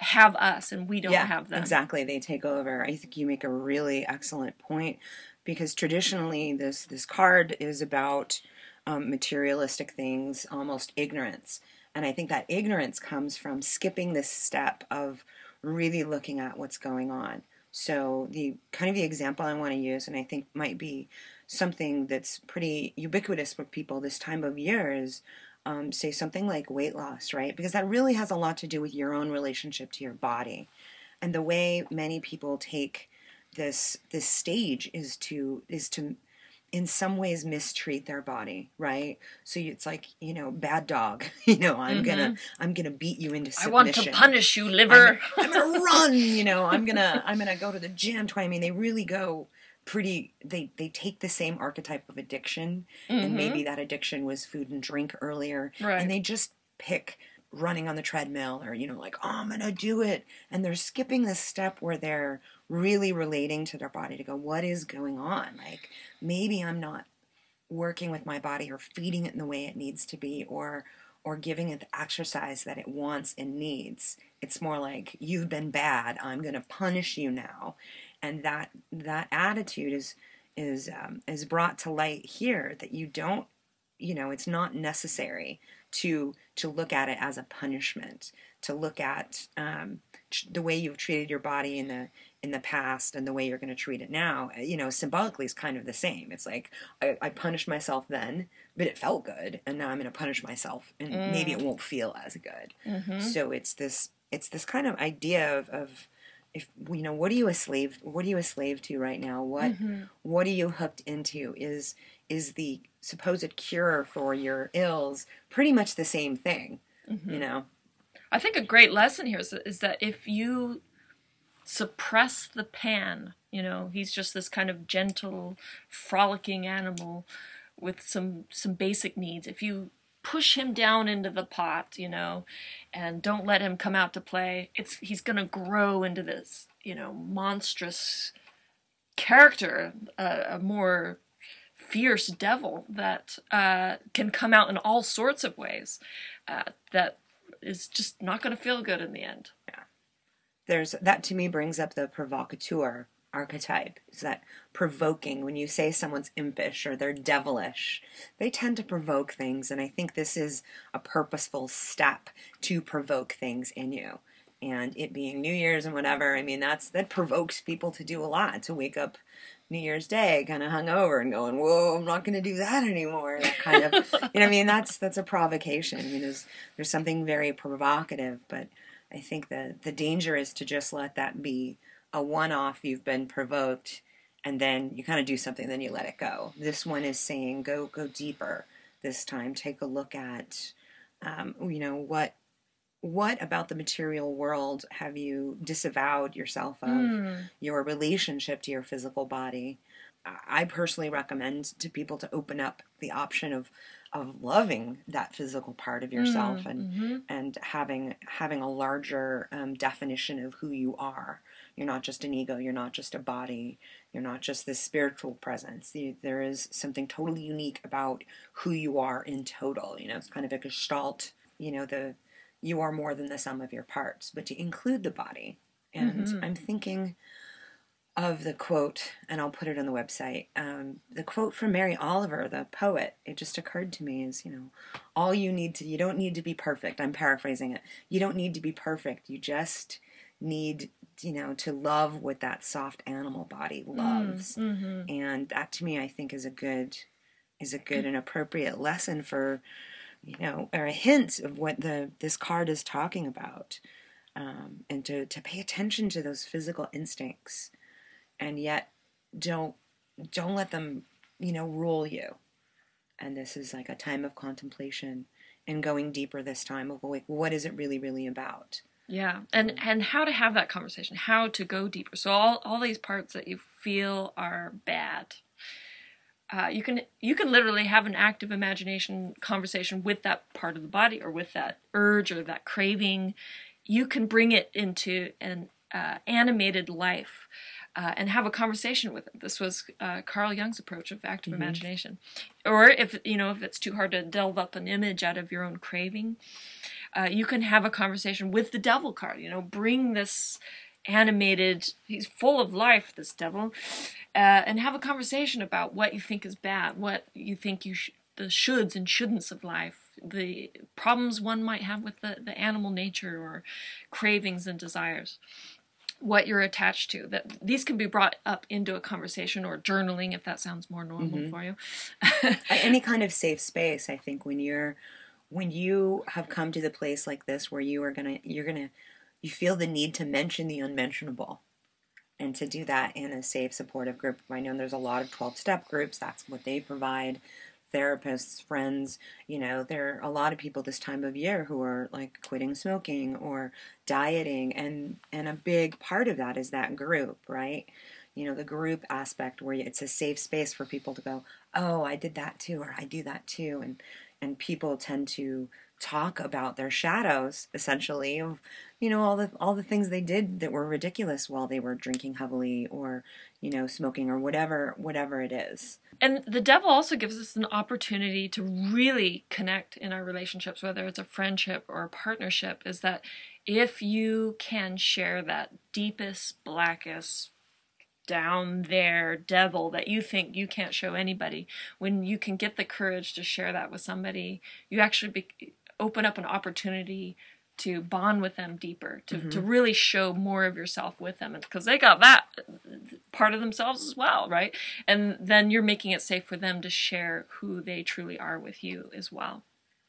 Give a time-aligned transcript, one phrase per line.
[0.00, 1.60] have us and we don't yeah, have them.
[1.60, 2.04] Exactly.
[2.04, 2.82] They take over.
[2.82, 4.98] I think you make a really excellent point
[5.44, 8.40] because traditionally this this card is about
[8.86, 11.60] um, materialistic things, almost ignorance.
[11.94, 15.24] And I think that ignorance comes from skipping this step of
[15.62, 17.42] really looking at what's going on.
[17.72, 21.08] So the kind of the example I want to use, and I think might be
[21.46, 25.22] something that's pretty ubiquitous for people this time of year is
[25.64, 27.56] um, say something like weight loss, right?
[27.56, 30.68] Because that really has a lot to do with your own relationship to your body,
[31.20, 33.08] and the way many people take
[33.54, 36.16] this this stage is to is to
[36.72, 41.58] in some ways mistreat their body right so it's like you know bad dog you
[41.58, 42.04] know i'm mm-hmm.
[42.06, 45.52] gonna i'm gonna beat you into submission i want to punish you liver i'm, I'm
[45.52, 48.70] gonna run you know i'm gonna i'm gonna go to the gym i mean they
[48.70, 49.48] really go
[49.84, 53.24] pretty they they take the same archetype of addiction mm-hmm.
[53.24, 56.00] and maybe that addiction was food and drink earlier right.
[56.00, 57.18] and they just pick
[57.50, 60.74] running on the treadmill or you know like oh i'm gonna do it and they're
[60.74, 62.40] skipping the step where they're
[62.72, 65.48] really relating to their body to go what is going on?
[65.64, 67.04] Like maybe i'm not
[67.68, 70.84] working with my body or feeding it in the way it needs to be or
[71.24, 74.16] or giving it the exercise that it wants and needs.
[74.40, 76.18] It's more like you've been bad.
[76.20, 77.76] I'm going to punish you now.
[78.20, 80.14] And that that attitude is
[80.56, 83.46] is um, is brought to light here that you don't
[83.98, 85.60] you know it's not necessary
[85.92, 88.32] to to look at it as a punishment.
[88.62, 90.00] To look at um,
[90.48, 92.08] the way you've treated your body in the
[92.42, 95.44] in the past and the way you're going to treat it now you know symbolically
[95.44, 96.70] is kind of the same it's like
[97.00, 100.42] I, I punished myself then but it felt good and now i'm going to punish
[100.42, 101.30] myself and mm.
[101.32, 103.20] maybe it won't feel as good mm-hmm.
[103.20, 106.08] so it's this it's this kind of idea of, of
[106.54, 109.20] if you know what are you a slave what are you a slave to right
[109.20, 110.02] now what mm-hmm.
[110.22, 111.94] what are you hooked into is
[112.28, 116.80] is the supposed cure for your ills pretty much the same thing
[117.10, 117.30] mm-hmm.
[117.30, 117.64] you know
[118.30, 120.82] i think a great lesson here is, is that if you
[121.64, 125.56] suppress the pan you know he's just this kind of gentle
[125.88, 127.24] frolicking animal
[127.80, 129.90] with some some basic needs if you
[130.22, 132.44] push him down into the pot, you know,
[132.92, 134.70] and don't let him come out to play.
[134.74, 138.32] It's he's going to grow into this, you know, monstrous
[139.16, 141.18] character, a more
[141.74, 145.98] fierce devil that uh, can come out in all sorts of ways.
[146.48, 147.18] Uh, that
[147.60, 149.50] is just not going to feel good in the end.
[149.68, 149.84] Yeah,
[150.66, 154.42] there's that to me brings up the provocateur archetype is that
[154.74, 158.02] provoking when you say someone's impish or they're devilish
[158.38, 162.28] they tend to provoke things and i think this is a purposeful step
[162.60, 164.18] to provoke things in you.
[164.60, 168.22] And it being new year's and whatever i mean that's that provokes people to do
[168.22, 169.18] a lot to wake up
[169.70, 172.84] new year's day kind of hungover and going whoa i'm not going to do that
[172.84, 173.92] anymore that kind of
[174.32, 175.98] you know i mean that's that's a provocation.
[175.98, 176.46] I mean there's
[176.76, 178.68] there's something very provocative but
[179.12, 181.78] i think the the danger is to just let that be
[182.12, 184.02] a one off, you've been provoked,
[184.44, 186.52] and then you kind of do something, then you let it go.
[186.58, 188.66] This one is saying go go deeper
[189.02, 189.54] this time.
[189.54, 190.72] Take a look at,
[191.22, 192.34] um, you know, what
[193.00, 197.50] what about the material world have you disavowed yourself of mm.
[197.58, 199.78] your relationship to your physical body?
[200.46, 203.72] I personally recommend to people to open up the option of
[204.12, 207.16] of loving that physical part of yourself mm, and mm-hmm.
[207.28, 211.40] and having having a larger um, definition of who you are.
[211.76, 212.58] You're not just an ego.
[212.58, 213.78] You're not just a body.
[214.12, 215.96] You're not just this spiritual presence.
[216.22, 219.96] There is something totally unique about who you are in total.
[219.98, 221.32] You know, it's kind of a gestalt.
[221.56, 222.14] You know, the
[222.60, 225.58] you are more than the sum of your parts, but to include the body.
[225.94, 226.44] And mm-hmm.
[226.44, 227.16] I'm thinking
[228.16, 230.46] of the quote, and I'll put it on the website.
[230.54, 234.52] Um, the quote from Mary Oliver, the poet, it just occurred to me is, you
[234.52, 234.70] know,
[235.16, 237.00] all you need to, you don't need to be perfect.
[237.00, 237.80] I'm paraphrasing it.
[238.08, 239.30] You don't need to be perfect.
[239.30, 239.98] You just
[240.42, 245.02] need you know to love what that soft animal body mm, loves mm-hmm.
[245.08, 246.96] and that to me i think is a good
[247.60, 249.62] is a good and appropriate lesson for
[250.24, 253.78] you know or a hint of what the this card is talking about
[254.34, 257.70] um, and to to pay attention to those physical instincts
[258.38, 258.90] and yet
[259.38, 259.74] don't
[260.30, 261.02] don't let them
[261.38, 262.36] you know rule you
[263.18, 265.26] and this is like a time of contemplation
[265.66, 269.74] and going deeper this time of like what is it really really about yeah, and
[269.82, 272.16] and how to have that conversation, how to go deeper.
[272.16, 275.34] So all all these parts that you feel are bad,
[276.52, 280.82] uh, you can you can literally have an active imagination conversation with that part of
[280.82, 283.34] the body or with that urge or that craving.
[283.84, 287.48] You can bring it into an uh, animated life.
[287.94, 289.40] Uh, and have a conversation with it.
[289.40, 291.62] This was uh, Carl Jung's approach of active mm-hmm.
[291.62, 292.16] imagination.
[292.64, 295.52] Or if you know if it's too hard to delve up an image out of
[295.52, 296.36] your own craving,
[297.14, 299.40] uh, you can have a conversation with the devil card.
[299.40, 300.58] You know, bring this
[301.06, 303.72] animated, he's full of life, this devil,
[304.34, 307.94] uh, and have a conversation about what you think is bad, what you think you
[307.94, 312.56] sh- the shoulds and shouldn'ts of life, the problems one might have with the, the
[312.58, 313.62] animal nature or
[314.10, 315.38] cravings and desires.
[316.22, 317.26] What you're attached to.
[317.26, 321.04] That these can be brought up into a conversation or journaling if that sounds more
[321.04, 321.50] normal Mhm.
[321.50, 321.76] for you.
[322.70, 324.96] any kind of safe space i think when you're
[325.48, 328.90] when you have come to the place like this where you are gonna you're gonna
[329.42, 331.60] you feel the need to mention the unmentionable
[332.38, 335.30] and to do that in a safe supportive group i know there's a lot of
[335.30, 337.40] 12 step groups that's what they provide
[337.92, 341.82] therapists friends you know there are a lot of people this time of year who
[341.82, 343.72] are like quitting smoking or
[344.06, 347.86] dieting and and a big part of that is that group right?
[348.34, 352.02] You know the group aspect where it's a safe space for people to go oh
[352.02, 354.02] i did that too or i do that too and
[354.40, 355.68] and people tend to
[356.02, 358.58] talk about their shadows essentially of
[358.98, 361.94] you know all the all the things they did that were ridiculous while they were
[361.94, 363.22] drinking heavily or
[363.60, 366.00] you know smoking or whatever whatever it is.
[366.20, 371.06] And the devil also gives us an opportunity to really connect in our relationships, whether
[371.06, 373.24] it's a friendship or a partnership, is that
[373.64, 377.52] if you can share that deepest, blackest,
[378.26, 381.66] down there devil that you think you can't show anybody,
[381.98, 386.26] when you can get the courage to share that with somebody, you actually be, open
[386.26, 387.36] up an opportunity
[387.78, 389.66] to bond with them deeper, to, to mm-hmm.
[389.66, 391.54] really show more of yourself with them.
[391.54, 392.44] Because they got that
[393.32, 394.76] part of themselves as well, right?
[395.08, 398.84] And then you're making it safe for them to share who they truly are with
[398.84, 399.62] you as well.